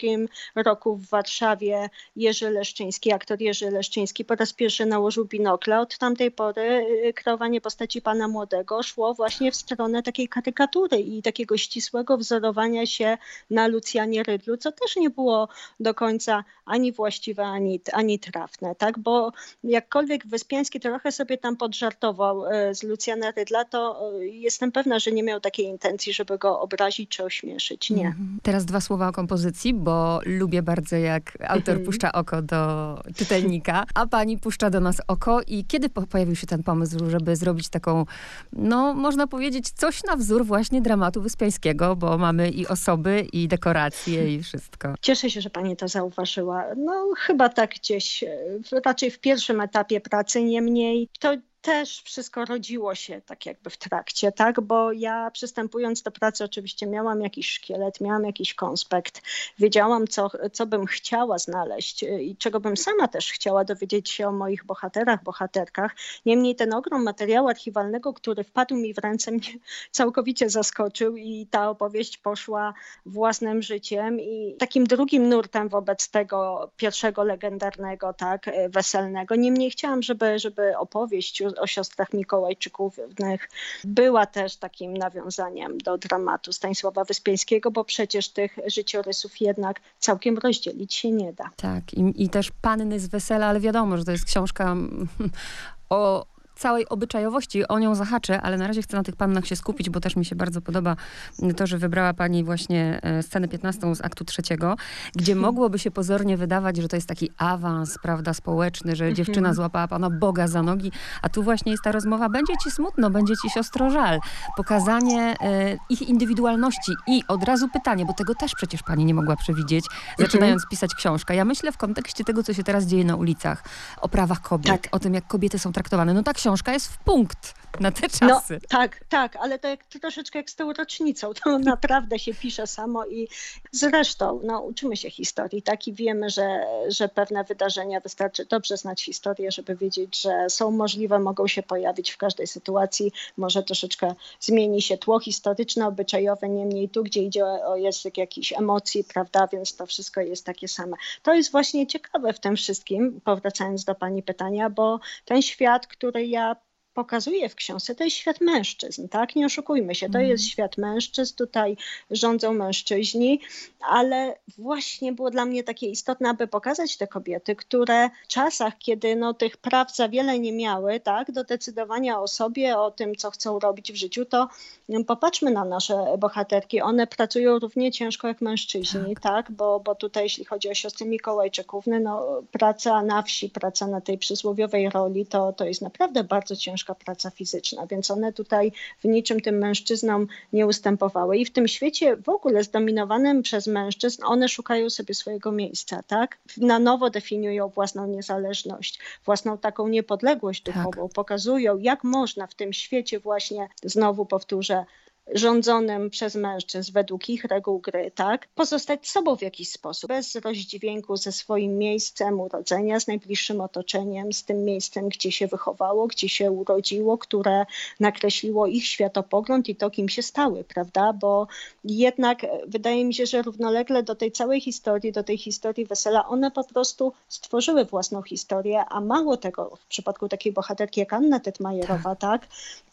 roku 0.55 0.97
w 0.97 1.09
Warszawie 1.09 1.91
Jerzy 2.17 2.51
Leszczyński, 2.51 3.13
aktor 3.13 3.41
Jerzy 3.41 3.71
Leszczyński 3.71 4.25
po 4.25 4.35
raz 4.35 4.53
pierwszy 4.53 4.87
nałożył 4.87 5.25
binokle. 5.25 5.81
Od 5.81 5.99
tamtej 5.99 6.31
pory 6.31 6.87
y, 7.07 7.13
kreowanie 7.13 7.61
postaci 7.61 8.03
pana 8.03 8.29
młodego 8.29 8.83
szło 8.83 9.15
właśnie 9.15 9.53
w 9.53 9.57
stronę 9.57 10.03
takiej 10.03 10.29
karykatury 10.29 10.99
i 10.99 11.23
takiego 11.23 11.57
ścisłego 11.57 12.19
wzorowania 12.19 12.87
się 12.87 13.19
na 13.51 13.67
Lucjanie 13.67 14.23
Rydlu, 14.23 14.57
co 14.57 14.73
też 14.73 14.97
nie 14.97 15.11
było 15.11 15.49
do 15.81 15.95
końca 15.95 16.45
ani 16.67 16.93
właściwe, 16.93 17.47
ani, 17.47 17.81
ani 17.93 18.19
trafne, 18.19 18.75
tak? 18.75 18.88
Bo 18.99 19.33
jakkolwiek 19.65 20.27
Wyspiański 20.27 20.81
trochę 20.81 21.13
sobie 21.13 21.39
tam 21.39 21.57
podżartował 21.57 22.47
e, 22.47 22.75
z 22.75 22.83
Lucjana 22.83 23.31
Rydla, 23.31 23.65
to 23.65 24.11
e, 24.21 24.27
jestem 24.27 24.73
pewna, 24.73 24.99
że 24.99 25.13
nie 25.13 25.23
miał 25.23 25.41
takiej 25.41 25.67
intencji, 25.67 26.13
żeby 26.13 26.39
go 26.39 26.61
obrazić 26.61 27.11
czy 27.11 27.25
ośmieszyć. 27.25 27.91
Nie. 27.91 28.07
Mhm. 28.07 28.39
Teraz 28.43 28.65
dwa 28.65 28.81
słowa 28.81 29.09
o 29.09 29.13
kompozycji, 29.13 29.75
bo 29.75 30.21
lubię 30.27 30.63
bardzo, 30.63 30.97
jak 30.97 31.33
autor 31.49 31.69
Mhm. 31.75 31.85
puszcza 31.87 32.13
oko 32.13 32.43
do 32.43 32.59
czytelnika, 33.17 33.85
a 33.95 34.07
pani 34.07 34.39
puszcza 34.39 34.71
do 34.71 34.81
nas 34.81 35.01
oko. 35.09 35.41
I 35.47 35.65
kiedy 35.65 35.89
po- 35.89 36.07
pojawił 36.07 36.37
się 36.37 36.47
ten 36.47 36.63
pomysł, 36.63 37.11
żeby 37.11 37.37
zrobić 37.37 37.69
taką, 37.69 38.05
no 38.53 38.95
można 38.95 39.27
powiedzieć, 39.27 39.71
coś 39.71 40.05
na 40.05 40.17
wzór 40.17 40.45
właśnie 40.47 40.83
dramatu 40.83 41.23
Wyspiańskiego, 41.23 41.97
bo 41.97 42.19
mamy 42.19 42.51
i 42.51 42.67
osoby, 42.67 43.27
i 43.33 43.49
dekoracje, 43.49 44.35
i 44.35 44.43
wszystko. 44.43 44.95
Cieszę 45.01 45.31
się, 45.31 45.41
że 45.41 45.51
pani 45.51 45.77
to 45.77 45.89
zauważyła. 45.89 46.65
No 46.77 47.09
chyba 47.19 47.49
tak 47.49 47.71
gdzieś, 47.71 48.23
e, 48.23 48.29
w- 48.65 48.78
raczej 48.87 49.11
w 49.11 49.21
pierwszym 49.21 49.61
etapie 49.61 50.01
pracy, 50.01 50.43
niemniej 50.43 51.09
to 51.21 51.35
też 51.61 52.03
wszystko 52.03 52.45
rodziło 52.45 52.95
się 52.95 53.21
tak 53.21 53.47
jakby 53.47 53.71
w 53.71 53.77
trakcie, 53.77 54.33
tak? 54.33 54.61
Bo 54.61 54.93
ja 54.93 55.31
przystępując 55.31 56.03
do 56.03 56.11
pracy 56.11 56.45
oczywiście 56.45 56.87
miałam 56.87 57.21
jakiś 57.21 57.51
szkielet, 57.51 58.01
miałam 58.01 58.25
jakiś 58.25 58.55
konspekt, 58.55 59.23
wiedziałam 59.59 60.07
co, 60.07 60.31
co 60.53 60.67
bym 60.67 60.87
chciała 60.87 61.39
znaleźć 61.39 62.05
e, 62.05 62.23
i 62.23 62.37
czego 62.37 62.61
bym 62.61 62.77
sama 62.77 63.09
też 63.09 63.33
chciała 63.33 63.65
dowiedzieć 63.65 64.11
się 64.11 64.29
o 64.29 64.33
moich 64.33 64.65
bohaterach, 64.65 65.23
bohaterkach. 65.23 65.97
Niemniej 66.27 66.57
ten 66.57 66.75
ogrom 66.75 67.03
materiału 67.03 67.49
archiwalnego, 67.49 68.13
który 68.13 68.45
wpadł 68.45 68.75
mi 68.75 68.95
w 68.95 68.99
ręce 68.99 69.31
mnie 69.31 69.53
całkowicie 69.91 70.51
zaskoczył 70.51 71.17
i 71.17 71.47
ta 71.51 71.71
opowieść 71.71 72.19
poszła 72.19 72.75
własnym 73.07 73.63
życiem 73.63 74.21
i 74.21 74.57
takim 74.59 74.87
drugim 74.87 75.29
nurtem 75.29 75.69
wobec 75.69 76.11
tego 76.11 76.71
pierwszego 76.77 77.25
legendarnego, 77.25 78.13
tak, 78.13 78.49
e, 78.49 78.69
weselnego. 78.69 79.35
Niemniej 79.35 79.71
chciałam, 79.71 80.03
żeby, 80.03 80.39
żeby 80.39 80.79
opowieść 80.79 81.43
o, 81.57 81.67
siostrach 81.67 82.13
Mikołajczykównych 82.13 83.49
była 83.85 84.27
też 84.27 84.57
takim 84.57 84.97
nawiązaniem 84.97 85.79
do 85.79 85.99
dramatu 85.99 86.53
Stanisława 86.53 87.05
Wyspiańskiego, 87.05 87.71
bo 87.71 87.85
przecież 87.85 88.29
tych 88.29 88.59
życiorysów 88.67 89.41
jednak 89.41 89.81
całkiem 89.99 90.39
rozdzielić 90.39 90.95
się 90.95 91.11
nie 91.11 91.33
da. 91.33 91.51
Tak, 91.57 91.95
i, 91.95 92.25
i 92.25 92.29
też 92.29 92.51
Panny 92.63 93.01
z 93.01 93.09
Wesela, 93.09 93.47
ale 93.47 93.61
wiadomo, 93.61 93.97
że 93.97 94.05
to 94.05 94.13
jest 94.13 94.25
książka 94.25 94.77
o 95.91 96.27
całej 96.59 96.89
obyczajowości, 96.89 97.69
o 97.69 97.79
nią 97.79 97.95
zahaczę, 97.95 98.41
ale 98.41 98.57
na 98.57 98.67
razie 98.67 98.83
chcę 98.83 98.97
na 98.97 99.03
tych 99.03 99.17
pannach 99.17 99.47
się 99.47 99.57
skupić, 99.57 99.91
bo 99.91 100.01
też 100.01 100.17
mi 100.17 100.25
się 100.25 100.37
bardzo 100.37 100.61
podoba 100.61 100.97
to, 101.57 101.67
że 101.67 101.79
wybrała 101.79 102.15
pani 102.15 102.45
właśnie 102.45 103.01
e, 103.03 103.23
scenę 103.23 103.49
15 103.49 103.95
z 103.95 104.01
aktu 104.01 104.25
trzeciego, 104.25 104.77
gdzie 105.17 105.35
mogłoby 105.47 105.79
się 105.79 105.91
pozornie 105.91 106.37
wydawać, 106.37 106.77
że 106.77 106.89
to 106.89 106.97
jest 106.97 107.09
taki 107.09 107.31
awans, 107.37 107.99
prawda, 108.03 108.35
społeczny, 108.35 108.97
że 108.97 109.15
dziewczyna 109.15 109.55
złapała 109.55 109.89
pana 109.89 110.11
Boga 110.11 110.49
za 110.49 110.63
nogi, 110.63 110.93
a 111.23 111.29
tu 111.29 111.43
właśnie 111.43 111.73
jest 111.73 111.85
ta 111.85 111.93
rozmowa, 111.93 112.29
będzie 112.29 112.53
ci 112.65 112.71
smutno, 112.71 113.11
będzie 113.11 113.35
ci 113.43 113.51
siostro 113.51 113.91
żal. 113.91 114.19
Pokazanie 114.57 115.35
e, 115.41 115.77
ich 115.89 116.03
indywidualności 116.03 116.93
i 117.07 117.23
od 117.29 117.45
razu 117.45 117.69
pytanie, 117.69 118.07
bo 118.07 118.13
tego 118.13 118.35
też 118.35 118.55
przecież 118.55 118.83
pani 118.83 119.05
nie 119.05 119.15
mogła 119.15 119.37
przewidzieć, 119.37 119.85
zaczynając 120.19 120.67
pisać 120.71 120.95
książkę. 120.95 121.37
Ja 121.37 121.45
myślę 121.45 121.73
w 121.73 121.77
kontekście 121.77 122.25
tego, 122.25 122.43
co 122.43 122.55
się 122.55 122.63
teraz 122.63 122.85
dzieje 122.85 123.05
na 123.05 123.17
ulicach, 123.17 123.65
o 124.01 124.09
prawach 124.09 124.41
kobiet, 124.41 124.83
Tak. 124.83 124.97
o 124.97 124.99
tym, 124.99 125.15
jak 125.15 125.27
kobiety 125.27 125.59
są 125.59 125.73
traktowane. 125.73 126.15
No 126.15 126.23
ta 126.23 126.33
książka 126.33 126.48
książka 126.49 126.73
jest 126.73 126.89
w 126.89 126.99
punkt 126.99 127.55
na 127.81 127.93
te 127.93 128.07
No 128.23 128.29
czasy. 128.29 128.61
tak, 128.69 129.05
tak, 129.09 129.37
ale 129.37 129.59
to 129.59 129.69
jak, 129.69 129.85
troszeczkę 129.85 130.39
jak 130.39 130.51
z 130.51 130.57
tą 130.57 130.73
rocznicą, 130.73 131.35
to 131.35 131.59
naprawdę 131.75 132.19
się 132.19 132.35
pisze 132.35 132.67
samo 132.67 133.07
i 133.07 133.29
zresztą 133.73 134.41
no, 134.45 134.61
uczymy 134.61 134.97
się 134.97 135.11
historii, 135.11 135.63
tak, 135.63 135.89
i 135.89 135.93
wiemy, 135.93 136.31
że, 136.31 136.67
że 136.89 137.09
pewne 137.09 137.45
wydarzenia 137.45 138.01
wystarczy 138.01 138.45
dobrze 138.45 138.77
znać 138.77 139.03
historię, 139.03 139.53
żeby 139.53 139.77
wiedzieć, 139.77 140.21
że 140.21 140.51
są 140.51 140.71
możliwe, 140.71 141.19
mogą 141.19 141.47
się 141.47 141.63
pojawić 141.63 142.11
w 142.11 142.17
każdej 142.17 142.47
sytuacji, 142.47 143.13
może 143.37 143.63
troszeczkę 143.63 144.15
zmieni 144.41 144.83
się 144.83 144.99
tło 144.99 145.21
historyczne, 145.21 145.87
obyczajowe, 145.87 146.49
niemniej 146.49 146.89
tu, 146.89 147.03
gdzie 147.03 147.23
idzie 147.23 147.45
o, 147.45 147.73
o 147.73 147.77
język 147.77 148.19
jakichś 148.19 148.53
emocji, 148.53 149.05
prawda, 149.05 149.49
więc 149.53 149.77
to 149.77 149.87
wszystko 149.87 150.21
jest 150.21 150.47
takie 150.47 150.69
same. 150.69 150.97
To 151.23 151.35
jest 151.35 151.53
właśnie 151.53 151.87
ciekawe 151.87 152.33
w 152.33 152.41
tym 152.41 152.57
wszystkim, 152.57 153.21
powracając 153.25 153.85
do 153.85 153.95
pani 153.95 154.23
pytania, 154.23 154.71
bo 154.71 155.01
ten 155.25 155.43
świat, 155.43 155.87
który 155.87 156.27
ja 156.27 156.38
up. 156.39 156.68
Pokazuje 156.95 157.49
w 157.49 157.55
książce, 157.55 157.95
to 157.95 158.05
jest 158.05 158.17
świat 158.17 158.41
mężczyzn, 158.41 159.09
tak? 159.09 159.37
Nie 159.37 159.47
oszukujmy 159.47 159.95
się, 159.95 160.11
to 160.11 160.19
jest 160.19 160.45
świat 160.45 160.79
mężczyzn, 160.79 161.35
tutaj 161.37 161.77
rządzą 162.11 162.55
mężczyźni, 162.55 163.41
ale 163.81 164.37
właśnie 164.59 165.13
było 165.13 165.31
dla 165.31 165.45
mnie 165.45 165.65
takie 165.65 165.87
istotne, 165.87 166.29
aby 166.29 166.47
pokazać 166.47 166.97
te 166.97 167.07
kobiety, 167.07 167.57
które 167.57 168.11
w 168.25 168.29
czasach, 168.29 168.79
kiedy 168.79 169.17
no, 169.17 169.35
tych 169.35 169.57
praw 169.57 169.97
za 169.97 170.09
wiele 170.09 170.39
nie 170.39 170.53
miały, 170.53 171.01
tak, 171.01 171.33
do 171.33 171.45
decydowania 171.45 172.21
o 172.21 172.29
sobie, 172.29 172.79
o 172.79 172.91
tym, 172.91 173.17
co 173.17 173.31
chcą 173.31 173.59
robić 173.59 173.93
w 173.93 173.97
życiu, 173.97 174.25
to 174.25 174.49
popatrzmy 175.07 175.51
na 175.51 175.65
nasze 175.65 176.05
bohaterki, 176.19 176.81
one 176.81 177.07
pracują 177.07 177.59
równie 177.59 177.93
ciężko 177.93 178.29
jak 178.29 178.41
mężczyźni, 178.41 179.15
tak, 179.15 179.23
tak? 179.23 179.53
Bo, 179.53 179.81
bo 179.81 179.95
tutaj 179.95 180.23
jeśli 180.23 180.45
chodzi 180.45 180.71
o 180.71 180.75
siostry 180.75 181.07
Mikołajczykówny, 181.07 182.01
no, 182.01 182.43
praca 182.53 183.03
na 183.03 183.23
wsi, 183.23 183.51
praca 183.51 183.87
na 183.87 184.01
tej 184.01 184.19
przysłowiowej 184.19 184.91
roli, 184.91 185.27
to, 185.27 185.53
to 185.53 185.65
jest 185.65 185.83
naprawdę 185.83 186.25
bardzo 186.25 186.57
ciężka 186.57 186.88
ciężka 186.89 187.05
praca 187.05 187.31
fizyczna, 187.31 187.87
więc 187.87 188.11
one 188.11 188.33
tutaj 188.33 188.73
w 188.99 189.05
niczym 189.05 189.41
tym 189.41 189.59
mężczyznom 189.59 190.27
nie 190.53 190.67
ustępowały. 190.67 191.37
I 191.37 191.45
w 191.45 191.51
tym 191.51 191.69
świecie 191.69 192.17
w 192.17 192.29
ogóle 192.29 192.65
zdominowanym 192.65 193.43
przez 193.43 193.67
mężczyzn, 193.67 194.23
one 194.25 194.49
szukają 194.49 194.91
sobie 194.91 195.15
swojego 195.15 195.53
miejsca, 195.53 196.03
tak? 196.03 196.39
Na 196.57 196.79
nowo 196.79 197.11
definiują 197.11 197.69
własną 197.69 198.07
niezależność, 198.07 198.99
własną 199.25 199.59
taką 199.59 199.89
niepodległość 199.89 200.63
duchową, 200.63 201.03
tak. 201.09 201.13
pokazują, 201.15 201.79
jak 201.79 202.05
można 202.05 202.47
w 202.47 202.55
tym 202.55 202.73
świecie 202.73 203.21
właśnie, 203.21 203.69
znowu 203.85 204.27
powtórzę, 204.27 204.85
rządzonym 205.35 206.11
przez 206.11 206.35
mężczyzn 206.35 206.93
według 206.93 207.29
ich 207.29 207.45
reguł 207.45 207.79
gry, 207.79 208.11
tak? 208.15 208.49
Pozostać 208.55 209.09
sobą 209.09 209.37
w 209.37 209.43
jakiś 209.43 209.71
sposób, 209.71 210.09
bez 210.09 210.35
rozdźwięku 210.35 211.17
ze 211.17 211.33
swoim 211.33 211.79
miejscem 211.79 212.41
urodzenia, 212.41 213.01
z 213.01 213.07
najbliższym 213.07 213.61
otoczeniem, 213.61 214.33
z 214.33 214.45
tym 214.45 214.65
miejscem, 214.65 215.09
gdzie 215.09 215.33
się 215.33 215.47
wychowało, 215.47 216.07
gdzie 216.07 216.29
się 216.29 216.51
urodziło, 216.51 217.19
które 217.19 217.67
nakreśliło 218.01 218.67
ich 218.67 218.87
światopogląd 218.87 219.69
i 219.69 219.77
to, 219.77 219.91
kim 219.91 220.09
się 220.09 220.23
stały, 220.23 220.65
prawda? 220.65 221.13
Bo 221.13 221.47
jednak 221.85 222.47
wydaje 222.67 223.05
mi 223.05 223.15
się, 223.15 223.27
że 223.27 223.43
równolegle 223.43 224.03
do 224.03 224.15
tej 224.15 224.33
całej 224.33 224.61
historii, 224.61 225.13
do 225.13 225.23
tej 225.23 225.39
historii 225.39 225.87
wesela, 225.87 226.29
one 226.29 226.51
po 226.51 226.65
prostu 226.65 227.13
stworzyły 227.29 227.85
własną 227.85 228.23
historię, 228.23 228.85
a 228.89 229.01
mało 229.01 229.37
tego, 229.37 229.77
w 229.77 229.87
przypadku 229.87 230.29
takiej 230.29 230.53
bohaterki 230.53 231.01
jak 231.01 231.13
Anna 231.13 231.41
Tetmajerowa, 231.41 232.17
tak, 232.17 232.47
tak 232.47 232.49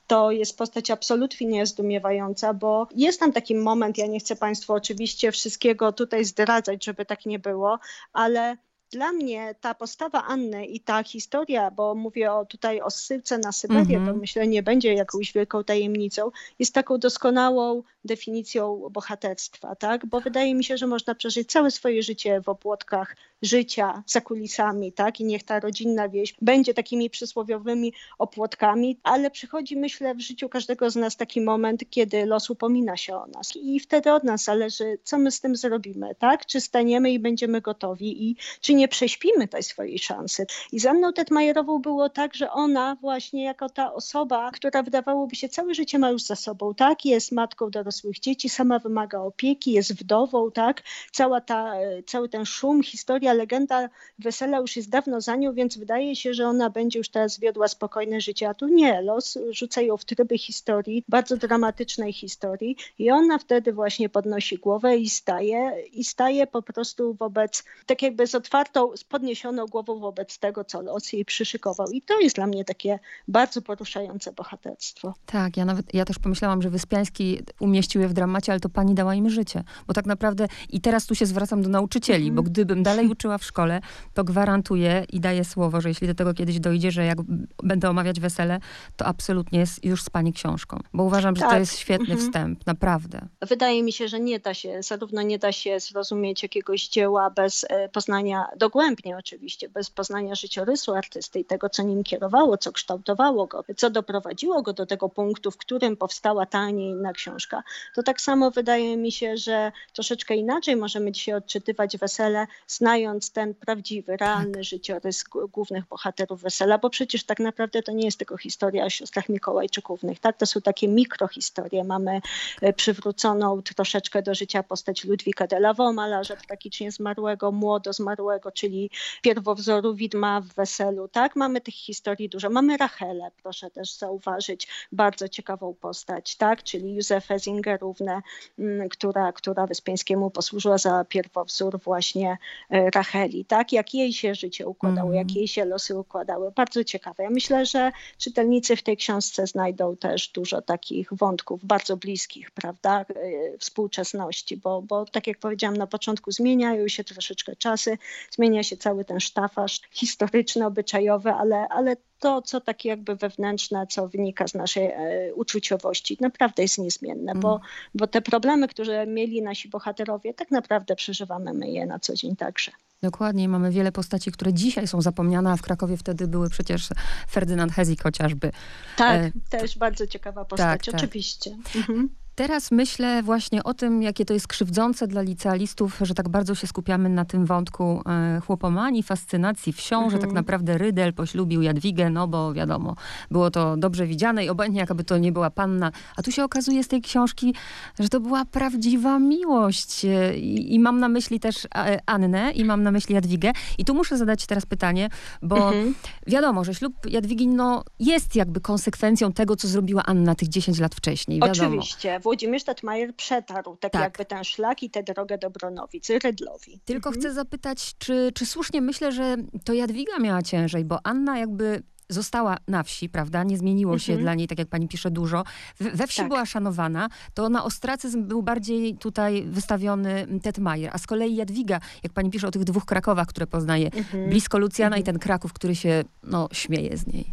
to 0.08 0.32
jest 0.32 0.58
postać 0.58 0.92
absolutnie 0.92 1.66
zdumiewająca, 1.66 2.54
bo 2.54 2.88
jest 2.96 3.20
tam 3.20 3.32
taki 3.32 3.56
moment, 3.56 3.98
ja 3.98 4.08
nie 4.08 4.20
chcę 4.20 4.36
Państwu 4.36 4.74
oczywiście 4.74 5.32
wszystkiego 5.32 5.94
tutaj 5.94 6.26
zdradzać, 6.26 6.86
żeby 6.86 7.06
tak 7.06 7.26
nie 7.26 7.40
było, 7.40 7.80
ale 8.14 8.58
dla 8.92 9.12
mnie 9.12 9.56
ta 9.62 9.74
postawa 9.74 10.24
Anny 10.24 10.66
i 10.66 10.80
ta 10.80 11.04
historia, 11.04 11.72
bo 11.72 11.96
mówię 11.96 12.34
o, 12.34 12.46
tutaj 12.46 12.82
o 12.82 12.90
zsyłce 12.90 13.38
na 13.38 13.52
Syberię, 13.52 13.98
mm 13.98 14.10
-hmm. 14.10 14.14
to 14.14 14.20
myślę 14.20 14.48
nie 14.48 14.64
będzie 14.64 14.94
jakąś 14.94 15.34
wielką 15.34 15.64
tajemnicą, 15.64 16.32
jest 16.60 16.74
taką 16.74 16.98
doskonałą 16.98 17.84
definicją 18.06 18.90
bohaterstwa, 18.92 19.76
tak? 19.76 20.06
Bo 20.06 20.20
wydaje 20.20 20.56
mi 20.56 20.64
się, 20.64 20.78
że 20.78 20.88
można 20.88 21.16
przeżyć 21.16 21.52
całe 21.52 21.72
swoje 21.72 22.04
życie 22.04 22.42
w 22.42 22.50
opłotkach 22.50 23.16
życia 23.42 24.04
za 24.08 24.22
kulisami, 24.22 24.92
tak? 24.92 25.20
I 25.20 25.26
niech 25.26 25.44
ta 25.44 25.60
rodzinna 25.60 26.10
wieś 26.10 26.36
będzie 26.42 26.74
takimi 26.74 27.10
przysłowiowymi 27.10 27.94
opłotkami, 28.18 29.00
ale 29.04 29.32
przychodzi, 29.32 29.78
myślę, 29.78 30.16
w 30.16 30.22
życiu 30.22 30.50
każdego 30.50 30.90
z 30.90 30.96
nas 30.96 31.18
taki 31.18 31.42
moment, 31.42 31.84
kiedy 31.90 32.26
los 32.26 32.50
upomina 32.50 32.98
się 32.98 33.16
o 33.16 33.28
nas 33.28 33.56
i 33.56 33.80
wtedy 33.80 34.12
od 34.12 34.24
nas 34.24 34.44
zależy, 34.44 34.98
co 35.04 35.18
my 35.18 35.32
z 35.32 35.42
tym 35.42 35.56
zrobimy, 35.56 36.16
tak? 36.16 36.46
Czy 36.46 36.62
staniemy 36.62 37.12
i 37.12 37.20
będziemy 37.20 37.62
gotowi 37.62 38.30
i 38.30 38.36
czy 38.62 38.75
nie 38.76 38.88
prześpimy 38.88 39.48
tej 39.48 39.64
swojej 39.64 40.00
szansy. 40.00 40.46
I 40.72 40.80
za 40.80 40.94
mną 40.94 41.14
Tetmajerową 41.14 41.80
było 41.80 42.10
tak, 42.10 42.36
że 42.36 42.52
ona 42.52 42.98
właśnie 43.02 43.44
jako 43.44 43.70
ta 43.70 43.94
osoba, 43.94 44.52
która 44.52 44.84
wydawałoby 44.84 45.36
się 45.36 45.50
całe 45.50 45.74
życie 45.74 46.00
ma 46.00 46.10
już 46.10 46.24
za 46.24 46.36
sobą, 46.36 46.74
tak? 46.74 47.06
Jest 47.06 47.32
matką 47.32 47.70
dorosłych 47.70 48.20
dzieci, 48.20 48.50
sama 48.50 48.80
wymaga 48.80 49.20
opieki, 49.20 49.72
jest 49.72 49.94
wdową, 49.94 50.52
tak? 50.52 50.84
Cała 51.12 51.42
ta, 51.42 51.74
cały 52.08 52.30
ten 52.30 52.46
szum, 52.46 52.84
historia, 52.84 53.34
legenda 53.34 53.90
wesela 54.20 54.58
już 54.58 54.76
jest 54.76 54.90
dawno 54.90 55.22
za 55.22 55.36
nią, 55.36 55.54
więc 55.54 55.78
wydaje 55.78 56.16
się, 56.16 56.34
że 56.34 56.48
ona 56.48 56.70
będzie 56.70 57.00
już 57.00 57.10
teraz 57.10 57.40
wiodła 57.40 57.68
spokojne 57.68 58.22
życie, 58.22 58.50
a 58.50 58.54
tu 58.54 58.68
nie. 58.68 59.02
Los 59.02 59.38
rzuca 59.50 59.82
ją 59.82 59.98
w 59.98 60.06
tryby 60.06 60.38
historii, 60.38 61.04
bardzo 61.08 61.38
dramatycznej 61.38 62.14
historii 62.14 62.78
i 63.00 63.12
ona 63.12 63.38
wtedy 63.38 63.74
właśnie 63.74 64.10
podnosi 64.10 64.58
głowę 64.58 64.98
i 64.98 65.10
staje, 65.10 65.84
i 65.94 66.04
staje 66.04 66.48
po 66.48 66.62
prostu 66.62 67.14
wobec, 67.14 67.64
tak 67.86 68.02
jakby 68.02 68.28
z 68.28 68.36
otwartą 68.36 68.65
otwartą, 68.66 68.98
z 68.98 69.04
podniesioną 69.04 69.66
głową 69.66 70.00
wobec 70.00 70.40
tego, 70.40 70.64
co 70.64 70.82
los 70.82 71.14
jej 71.14 71.26
przyszykował. 71.26 71.88
I 71.92 72.02
to 72.02 72.20
jest 72.20 72.36
dla 72.36 72.48
mnie 72.48 72.66
takie 72.66 73.00
bardzo 73.28 73.62
poruszające 73.62 74.34
bohaterstwo. 74.34 75.14
Tak, 75.26 75.58
ja 75.58 75.66
nawet, 75.66 75.94
ja 75.94 76.06
też 76.06 76.20
pomyślałam, 76.20 76.62
że 76.62 76.70
Wyspiański 76.70 77.42
umieścił 77.60 78.02
je 78.02 78.08
w 78.08 78.14
dramacie, 78.14 78.52
ale 78.52 78.60
to 78.60 78.70
pani 78.70 78.96
dała 78.96 79.16
im 79.16 79.30
życie. 79.30 79.64
Bo 79.88 79.94
tak 79.94 80.06
naprawdę, 80.06 80.48
i 80.70 80.82
teraz 80.82 81.06
tu 81.06 81.16
się 81.16 81.26
zwracam 81.26 81.62
do 81.62 81.70
nauczycieli, 81.70 82.24
mm. 82.24 82.36
bo 82.36 82.44
gdybym 82.44 82.84
dalej 82.84 83.08
uczyła 83.08 83.38
w 83.38 83.44
szkole, 83.44 83.82
to 84.14 84.24
gwarantuję 84.24 85.06
i 85.14 85.20
daję 85.20 85.46
słowo, 85.46 85.82
że 85.82 85.90
jeśli 85.90 86.08
do 86.08 86.16
tego 86.16 86.34
kiedyś 86.34 86.60
dojdzie, 86.60 86.92
że 86.92 87.06
jak 87.06 87.18
będę 87.64 87.90
omawiać 87.90 88.20
wesele, 88.20 88.60
to 88.96 89.06
absolutnie 89.06 89.60
jest 89.60 89.86
już 89.86 90.04
z 90.04 90.10
pani 90.10 90.34
książką. 90.34 90.80
Bo 90.94 91.04
uważam, 91.04 91.36
że 91.36 91.42
tak. 91.42 91.52
to 91.52 91.58
jest 91.58 91.78
świetny 91.78 92.06
mm 92.06 92.18
-hmm. 92.18 92.28
wstęp, 92.28 92.66
naprawdę. 92.66 93.28
Wydaje 93.42 93.84
mi 93.84 93.94
się, 93.94 94.08
że 94.08 94.20
nie 94.20 94.40
da 94.40 94.54
się, 94.54 94.84
zarówno 94.84 95.22
nie 95.22 95.40
da 95.40 95.52
się 95.52 95.80
zrozumieć 95.80 96.44
jakiegoś 96.44 96.88
dzieła 96.88 97.30
bez 97.30 97.66
e, 97.70 97.90
poznania 97.90 98.46
dogłębnie 98.56 99.18
oczywiście, 99.18 99.70
bez 99.70 99.90
poznania 99.90 100.36
życiorysu 100.36 100.94
artysty 100.94 101.40
i 101.40 101.46
tego, 101.46 101.70
co 101.70 101.84
nim 101.84 102.04
kierowało, 102.04 102.58
co 102.58 102.72
kształtowało 102.72 103.48
go, 103.48 103.64
co 103.78 103.90
doprowadziło 103.90 104.62
go 104.62 104.74
do 104.74 104.86
tego 104.86 105.10
punktu, 105.10 105.52
w 105.52 105.58
którym 105.58 105.98
powstała 105.98 106.46
ta, 106.46 106.60
a 106.60 106.70
nie 106.70 106.90
inna 106.90 107.14
książka, 107.14 107.64
to 107.96 108.04
tak 108.04 108.22
samo 108.22 108.52
wydaje 108.52 108.98
mi 108.98 109.12
się, 109.12 109.38
że 109.38 109.72
troszeczkę 109.94 110.36
inaczej 110.36 110.76
możemy 110.76 111.12
dzisiaj 111.12 111.36
odczytywać 111.36 111.98
wesele, 111.98 112.48
znając 112.68 113.32
ten 113.32 113.54
prawdziwy, 113.54 114.18
realny 114.18 114.52
tak. 114.52 114.64
życiorys 114.64 115.24
głównych 115.52 115.86
bohaterów 115.88 116.42
wesela, 116.42 116.78
bo 116.78 116.90
przecież 116.90 117.24
tak 117.24 117.40
naprawdę 117.40 117.84
to 117.84 117.92
nie 117.92 118.06
jest 118.06 118.18
tylko 118.18 118.38
historia 118.38 118.86
o 118.86 118.90
siostrach 118.90 119.30
Mikołajczykównych, 119.30 120.20
tak? 120.20 120.38
To 120.38 120.46
są 120.46 120.62
takie 120.62 120.88
mikrohistorie. 120.88 121.84
Mamy 121.84 122.22
e, 122.62 122.74
przywróconą 122.74 123.62
troszeczkę 123.62 124.22
do 124.22 124.36
życia 124.36 124.64
postać 124.64 125.04
Ludwika 125.06 125.48
de 125.48 125.60
Lavaux, 125.60 125.96
malarza 125.96 126.36
tragicznie 126.36 126.92
zmarłego, 126.92 127.52
młodo 127.52 127.94
zmarłego, 127.94 128.45
czyli 128.52 128.90
pierwowzoru 129.22 129.96
widma 129.96 130.42
w 130.42 130.48
weselu, 130.48 131.08
tak? 131.08 131.36
Mamy 131.36 131.62
tych 131.62 131.76
historii 131.76 132.30
dużo. 132.30 132.50
Mamy 132.50 132.78
Rachelę, 132.78 133.32
proszę 133.44 133.72
też 133.72 133.94
zauważyć, 133.98 134.68
bardzo 134.92 135.28
ciekawą 135.30 135.74
postać, 135.74 136.36
tak? 136.36 136.64
Czyli 136.64 136.96
Józefę 136.96 137.40
Zingerówne, 137.40 138.22
mm, 138.60 138.90
która, 138.90 139.32
która 139.32 139.68
Wyspiańskiemu 139.68 140.30
posłużyła 140.30 140.78
za 140.78 141.06
pierwowzór 141.10 141.80
właśnie 141.80 142.38
e, 142.70 142.90
Racheli, 142.90 143.46
tak? 143.46 143.72
Jak 143.72 143.94
jej 143.94 144.14
się 144.14 144.36
życie 144.36 144.68
układało, 144.68 145.10
mm. 145.10 145.16
jak 145.16 145.36
jej 145.36 145.48
się 145.48 145.66
losy 145.66 145.98
układały. 146.00 146.52
Bardzo 146.52 146.84
ciekawe. 146.84 147.24
Ja 147.24 147.30
myślę, 147.30 147.66
że 147.66 147.92
czytelnicy 148.18 148.76
w 148.76 148.84
tej 148.84 148.98
książce 148.98 149.48
znajdą 149.48 149.98
też 149.98 150.28
dużo 150.28 150.62
takich 150.62 151.10
wątków 151.12 151.66
bardzo 151.66 151.98
bliskich, 151.98 152.52
prawda, 152.52 153.02
e, 153.02 153.58
współczesności, 153.58 154.58
bo, 154.58 154.82
bo 154.82 155.06
tak 155.06 155.28
jak 155.28 155.40
powiedziałam 155.40 155.78
na 155.78 155.88
początku, 155.88 156.32
zmieniają 156.32 156.88
się 156.88 157.04
troszeczkę 157.04 157.56
czasy, 157.56 157.98
zmienia 158.36 158.64
się 158.64 158.78
cały 158.78 159.06
ten 159.06 159.20
sztafaż 159.20 159.82
historyczny, 159.92 160.66
obyczajowy, 160.66 161.32
ale, 161.32 161.68
ale 161.70 161.96
to, 162.20 162.42
co 162.42 162.62
takie 162.62 162.90
jakby 162.90 163.16
wewnętrzne, 163.16 163.88
co 163.88 164.08
wynika 164.08 164.48
z 164.48 164.54
naszej 164.54 164.86
e, 164.86 165.34
uczuciowości, 165.34 166.18
naprawdę 166.22 166.64
jest 166.64 166.78
niezmienne, 166.78 167.32
mm. 167.32 167.42
bo, 167.42 167.60
bo 167.96 168.08
te 168.08 168.22
problemy, 168.22 168.68
które 168.68 169.08
mieli 169.08 169.42
nasi 169.42 169.70
bohaterowie, 169.70 170.34
tak 170.34 170.52
naprawdę 170.52 170.96
przeżywamy 170.96 171.54
my 171.54 171.72
je 171.72 171.86
na 171.86 172.00
co 172.00 172.14
dzień 172.14 172.36
także. 172.36 172.72
Dokładnie, 173.02 173.50
mamy 173.50 173.72
wiele 173.72 173.92
postaci, 173.92 174.32
które 174.32 174.54
dzisiaj 174.54 174.88
są 174.88 175.02
zapomniane, 175.02 175.52
a 175.52 175.56
w 175.56 175.62
Krakowie 175.62 175.98
wtedy 175.98 176.28
były 176.28 176.50
przecież 176.50 176.90
Ferdynand 177.30 177.72
Hezik 177.72 178.04
chociażby. 178.04 178.52
Tak, 178.98 179.22
e, 179.22 179.32
też 179.50 179.78
bardzo 179.78 180.08
ciekawa 180.08 180.46
postać, 180.46 180.86
tak, 180.86 180.86
tak. 180.86 180.96
oczywiście. 180.96 181.58
Tak. 181.64 181.76
Mhm. 181.76 182.10
Teraz 182.36 182.72
myślę 182.72 183.24
właśnie 183.24 183.64
o 183.64 183.74
tym, 183.74 184.04
jakie 184.04 184.26
to 184.26 184.34
jest 184.34 184.48
krzywdzące 184.48 185.08
dla 185.08 185.22
licealistów, 185.22 185.98
że 186.02 186.14
tak 186.14 186.30
bardzo 186.30 186.56
się 186.56 186.68
skupiamy 186.68 187.10
na 187.10 187.26
tym 187.26 187.46
wątku 187.46 188.02
e, 188.06 188.40
chłopomanii, 188.40 189.04
fascynacji 189.04 189.74
wsią, 189.74 189.96
mhm. 189.96 190.12
że 190.12 190.18
tak 190.18 190.30
mhm. 190.30 190.36
naprawdę 190.36 190.78
Rydel 190.78 191.14
poślubił 191.14 191.62
Jadwigę, 191.62 192.10
no 192.10 192.28
bo 192.28 192.54
wiadomo, 192.54 192.96
było 193.32 193.52
to 193.52 193.78
dobrze 193.78 194.08
widziane 194.08 194.46
i 194.46 194.50
obojętnie 194.50 194.82
jakaby 194.82 195.04
to 195.04 195.18
nie 195.18 195.32
była 195.32 195.50
panna. 195.50 195.92
A 196.18 196.24
tu 196.24 196.32
się 196.32 196.44
okazuje 196.44 196.84
z 196.84 196.88
tej 196.88 197.02
książki, 197.02 197.56
że 198.00 198.10
to 198.10 198.20
była 198.20 198.46
prawdziwa 198.46 199.20
miłość. 199.20 200.06
E, 200.06 200.38
I, 200.38 200.76
i 200.76 200.80
mam 200.80 201.00
na 201.00 201.10
myśli 201.10 201.40
też 201.40 201.66
e, 201.76 202.00
Annę 202.06 202.52
i 202.52 202.66
mam 202.66 202.84
na 202.84 202.92
myśli 202.92 203.16
Jadwigę. 203.16 203.52
I 203.78 203.86
tu 203.86 203.94
muszę 203.96 204.18
zadać 204.18 204.46
teraz 204.46 204.66
pytanie, 204.66 205.10
bo 205.42 205.68
mhm. 205.68 205.96
wiadomo, 206.28 206.64
że 206.64 206.76
ślub 206.76 206.94
Jadwigi 207.10 207.48
no, 207.48 207.84
jest 208.00 208.36
jakby 208.36 208.62
konsekwencją 208.62 209.34
tego, 209.34 209.56
co 209.56 209.68
zrobiła 209.68 210.04
Anna 210.06 210.36
tych 210.36 210.50
10 210.50 210.80
lat 210.80 210.96
wcześniej. 210.96 211.40
Wiadomo. 211.40 211.68
Oczywiście. 211.68 212.20
Włodzimierz 212.26 212.64
Tatmajer 212.64 213.16
przetarł 213.16 213.78
tak, 213.78 213.92
tak, 213.92 214.02
jakby 214.02 214.26
ten 214.26 214.44
szlak 214.44 214.84
i 214.84 214.90
tę 214.90 215.04
drogę 215.04 215.38
do 215.38 215.50
Bronowic, 215.50 216.10
Rydlowi. 216.10 216.80
Tylko 216.86 217.10
mhm. 217.10 217.22
chcę 217.22 217.34
zapytać, 217.34 217.96
czy, 217.98 218.32
czy 218.34 218.46
słusznie 218.46 218.82
myślę, 218.82 219.12
że 219.12 219.36
to 219.64 219.74
Jadwiga 219.74 220.20
miała 220.20 220.42
ciężej, 220.42 220.86
bo 220.86 221.00
Anna 221.04 221.40
jakby 221.40 221.84
została 222.10 222.58
na 222.68 222.84
wsi, 222.84 223.10
prawda? 223.10 223.44
Nie 223.44 223.58
zmieniło 223.58 224.00
się 224.00 224.14
mhm. 224.14 224.24
dla 224.24 224.36
niej, 224.36 224.48
tak 224.48 224.60
jak 224.60 224.68
pani 224.68 224.88
pisze, 224.88 225.12
dużo. 225.12 225.44
We 225.80 226.08
wsi 226.08 226.18
tak. 226.18 226.28
była 226.28 226.46
szanowana, 226.46 227.10
to 227.34 227.50
na 227.50 227.64
ostracyzm 227.64 228.24
był 228.24 228.44
bardziej 228.44 228.98
tutaj 228.98 229.44
wystawiony 229.44 230.28
Tetmajer, 230.44 230.92
a 230.94 230.98
z 230.98 231.08
kolei 231.08 231.36
Jadwiga, 231.36 231.80
jak 232.04 232.14
pani 232.14 232.30
pisze 232.30 232.48
o 232.48 232.52
tych 232.52 232.64
dwóch 232.64 232.86
Krakowach, 232.86 233.28
które 233.28 233.48
poznaje, 233.48 233.92
mhm. 233.94 234.30
blisko 234.30 234.58
Lucjana 234.58 234.98
i 234.98 235.00
mhm. 235.00 235.06
ten 235.06 235.20
Kraków, 235.20 235.54
który 235.54 235.76
się, 235.76 236.04
no, 236.24 236.50
śmieje 236.52 236.98
z 236.98 237.08
niej. 237.08 237.26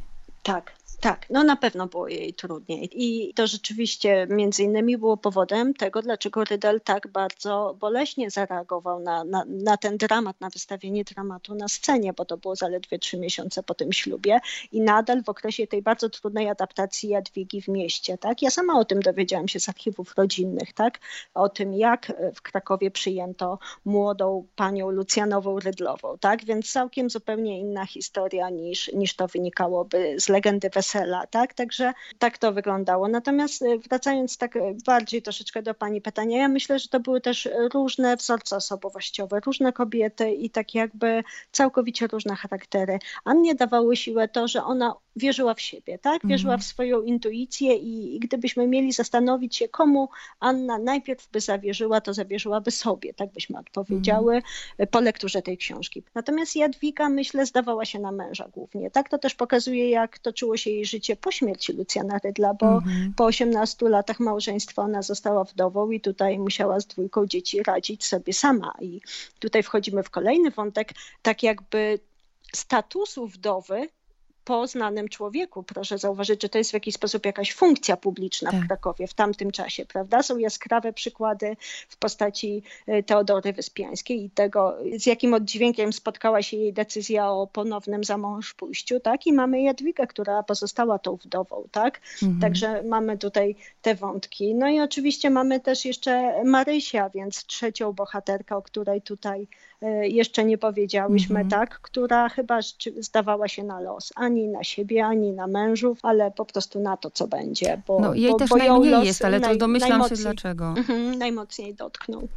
Tak, 0.42 0.72
tak, 1.02 1.26
no 1.30 1.44
na 1.44 1.56
pewno 1.56 1.86
było 1.86 2.08
jej 2.08 2.34
trudniej. 2.34 2.90
I 2.92 3.34
to 3.34 3.46
rzeczywiście 3.46 4.26
między 4.30 4.62
innymi 4.62 4.98
było 4.98 5.16
powodem 5.16 5.74
tego, 5.74 6.02
dlaczego 6.02 6.44
Rydel 6.44 6.80
tak 6.80 7.08
bardzo 7.08 7.76
boleśnie 7.80 8.30
zareagował 8.30 9.00
na, 9.00 9.24
na, 9.24 9.44
na, 9.48 9.76
ten 9.76 9.96
dramat, 9.96 10.40
na 10.40 10.50
wystawienie 10.50 11.04
dramatu 11.04 11.54
na 11.54 11.68
scenie, 11.68 12.12
bo 12.12 12.24
to 12.24 12.36
było 12.36 12.56
zaledwie 12.56 12.98
trzy 12.98 13.18
miesiące 13.18 13.62
po 13.62 13.74
tym 13.74 13.92
ślubie 13.92 14.38
i 14.72 14.80
nadal 14.80 15.22
w 15.22 15.28
okresie 15.28 15.66
tej 15.66 15.82
bardzo 15.82 16.10
trudnej 16.10 16.48
adaptacji 16.48 17.08
Jadwigi 17.08 17.62
w 17.62 17.68
mieście. 17.68 18.18
Tak? 18.18 18.42
Ja 18.42 18.50
sama 18.50 18.78
o 18.78 18.84
tym 18.84 19.00
dowiedziałam 19.00 19.48
się 19.48 19.60
z 19.60 19.68
archiwów 19.68 20.14
rodzinnych, 20.16 20.72
tak? 20.72 20.98
o 21.34 21.48
tym 21.48 21.74
jak 21.74 22.12
w 22.34 22.42
Krakowie 22.42 22.90
przyjęto 22.90 23.58
młodą 23.84 24.46
panią 24.56 24.90
Lucjanową 24.90 25.60
Rydlową. 25.60 26.18
Tak? 26.18 26.44
Więc 26.44 26.72
całkiem 26.72 27.10
zupełnie 27.10 27.60
inna 27.60 27.86
historia 27.86 28.50
niż, 28.50 28.92
niż 28.92 29.16
to 29.16 29.28
wynikałoby 29.28 30.16
z 30.20 30.28
legendy 30.28 30.70
weselnej 30.70 30.91
wesela, 30.92 31.26
tak? 31.26 31.54
Także 31.54 31.92
tak 32.18 32.38
to 32.38 32.52
wyglądało. 32.52 33.08
Natomiast 33.08 33.62
y, 33.62 33.78
wracając 33.78 34.36
tak 34.38 34.56
y, 34.56 34.60
bardziej 34.86 35.22
troszeczkę 35.22 35.62
do 35.62 35.74
Pani 35.74 36.00
pytania, 36.00 36.38
ja 36.38 36.48
myślę, 36.48 36.78
że 36.78 36.88
to 36.88 37.00
były 37.00 37.20
też 37.20 37.48
różne 37.74 38.16
wzorce 38.16 38.56
osobowościowe, 38.56 39.40
różne 39.46 39.72
kobiety 39.72 40.30
i 40.30 40.50
tak 40.50 40.74
jakby 40.74 41.24
całkowicie 41.52 42.06
różne 42.06 42.36
charaktery. 42.36 42.98
Annie 43.24 43.54
dawały 43.54 43.96
siłę 43.96 44.28
to, 44.28 44.48
że 44.48 44.64
ona 44.64 44.94
wierzyła 45.16 45.54
w 45.54 45.60
siebie, 45.60 45.98
tak? 45.98 46.26
Wierzyła 46.26 46.54
mhm. 46.54 46.60
w 46.60 46.64
swoją 46.64 47.02
intuicję 47.02 47.74
i, 47.76 48.16
i, 48.16 48.18
gdybyśmy 48.18 48.66
mieli 48.66 48.92
zastanowić 48.92 49.56
się, 49.56 49.68
komu 49.68 50.08
Anna 50.40 50.78
najpierw 50.78 51.30
by 51.30 51.40
zawierzyła, 51.40 52.00
to 52.00 52.14
zawierzyłaby 52.14 52.70
sobie, 52.70 53.14
tak 53.14 53.32
byśmy 53.32 53.58
odpowiedziały 53.58 54.34
mhm. 54.34 54.88
po 54.90 55.00
lekturze 55.00 55.42
tej 55.42 55.58
książki. 55.58 56.02
Natomiast 56.14 56.56
Jadwiga, 56.56 57.08
myślę, 57.08 57.46
zdawała 57.46 57.84
się 57.84 57.98
na 57.98 58.12
męża 58.12 58.48
głównie, 58.48 58.90
tak? 58.90 59.08
To 59.08 59.18
też 59.18 59.34
pokazuje, 59.34 59.90
jak 59.90 60.18
toczyło 60.18 60.56
się 60.56 60.70
jej 60.70 60.81
życie 60.84 61.16
po 61.16 61.30
śmierci 61.30 61.72
Lucjana 61.72 62.18
Rydla, 62.24 62.54
bo 62.54 62.66
mhm. 62.66 63.12
po 63.16 63.24
18 63.24 63.88
latach 63.88 64.20
małżeństwa 64.20 64.82
ona 64.82 65.02
została 65.02 65.44
wdową 65.44 65.90
i 65.90 66.00
tutaj 66.00 66.38
musiała 66.38 66.80
z 66.80 66.86
dwójką 66.86 67.26
dzieci 67.26 67.62
radzić 67.62 68.04
sobie 68.04 68.32
sama. 68.32 68.74
I 68.80 69.00
tutaj 69.38 69.62
wchodzimy 69.62 70.02
w 70.02 70.10
kolejny 70.10 70.50
wątek, 70.50 70.92
tak 71.22 71.42
jakby 71.42 71.98
statusu 72.52 73.26
wdowy 73.26 73.88
po 74.44 74.66
znanym 74.66 75.08
człowieku. 75.08 75.62
Proszę 75.62 75.98
zauważyć, 75.98 76.42
że 76.42 76.48
to 76.48 76.58
jest 76.58 76.70
w 76.70 76.74
jakiś 76.74 76.94
sposób 76.94 77.26
jakaś 77.26 77.54
funkcja 77.54 77.96
publiczna 77.96 78.50
tak. 78.50 78.60
w 78.60 78.66
Krakowie 78.66 79.06
w 79.06 79.14
tamtym 79.14 79.50
czasie, 79.50 79.86
prawda? 79.86 80.22
Są 80.22 80.38
jaskrawe 80.38 80.92
przykłady 80.92 81.56
w 81.88 81.96
postaci 81.96 82.62
e, 82.86 83.02
Teodory 83.02 83.52
Wyspiańskiej 83.52 84.24
i 84.24 84.30
tego, 84.30 84.76
z 84.96 85.06
jakim 85.06 85.34
oddźwiękiem 85.34 85.92
spotkała 85.92 86.42
się 86.42 86.56
jej 86.56 86.72
decyzja 86.72 87.30
o 87.30 87.46
ponownym 87.46 88.04
zamążpójściu, 88.04 89.00
tak? 89.00 89.26
I 89.26 89.32
mamy 89.32 89.62
Jadwigę, 89.62 90.06
która 90.06 90.42
pozostała 90.42 90.98
tą 90.98 91.16
wdową, 91.16 91.68
tak? 91.72 92.00
Mhm. 92.22 92.40
Także 92.40 92.82
mamy 92.82 93.18
tutaj 93.18 93.56
te 93.82 93.94
wątki. 93.94 94.54
No 94.54 94.68
i 94.68 94.80
oczywiście 94.80 95.30
mamy 95.30 95.60
też 95.60 95.84
jeszcze 95.84 96.44
Marysia, 96.44 97.10
więc 97.10 97.46
trzecią 97.46 97.92
bohaterkę, 97.92 98.56
o 98.56 98.62
której 98.62 99.02
tutaj 99.02 99.48
jeszcze 100.02 100.44
nie 100.44 100.58
powiedziałyśmy, 100.58 101.40
mhm. 101.40 101.48
tak? 101.48 101.80
Która 101.80 102.28
chyba 102.28 102.58
zdawała 102.98 103.48
się 103.48 103.64
na 103.64 103.80
los, 103.80 104.12
ani 104.16 104.48
na 104.48 104.64
siebie, 104.64 105.06
ani 105.06 105.32
na 105.32 105.46
mężów, 105.46 105.98
ale 106.02 106.30
po 106.30 106.44
prostu 106.44 106.80
na 106.80 106.96
to, 106.96 107.10
co 107.10 107.26
będzie. 107.26 107.82
Bo, 107.86 108.00
no 108.00 108.14
jej 108.14 108.32
bo, 108.32 108.38
też 108.38 108.50
bo 108.50 108.56
najmniej 108.56 109.06
jest, 109.06 109.24
ale 109.24 109.40
to 109.40 109.56
domyślam 109.56 110.08
się 110.08 110.14
dlaczego. 110.14 110.74
Mhm, 110.76 111.18
najmocniej 111.18 111.74
dotknął. 111.74 112.28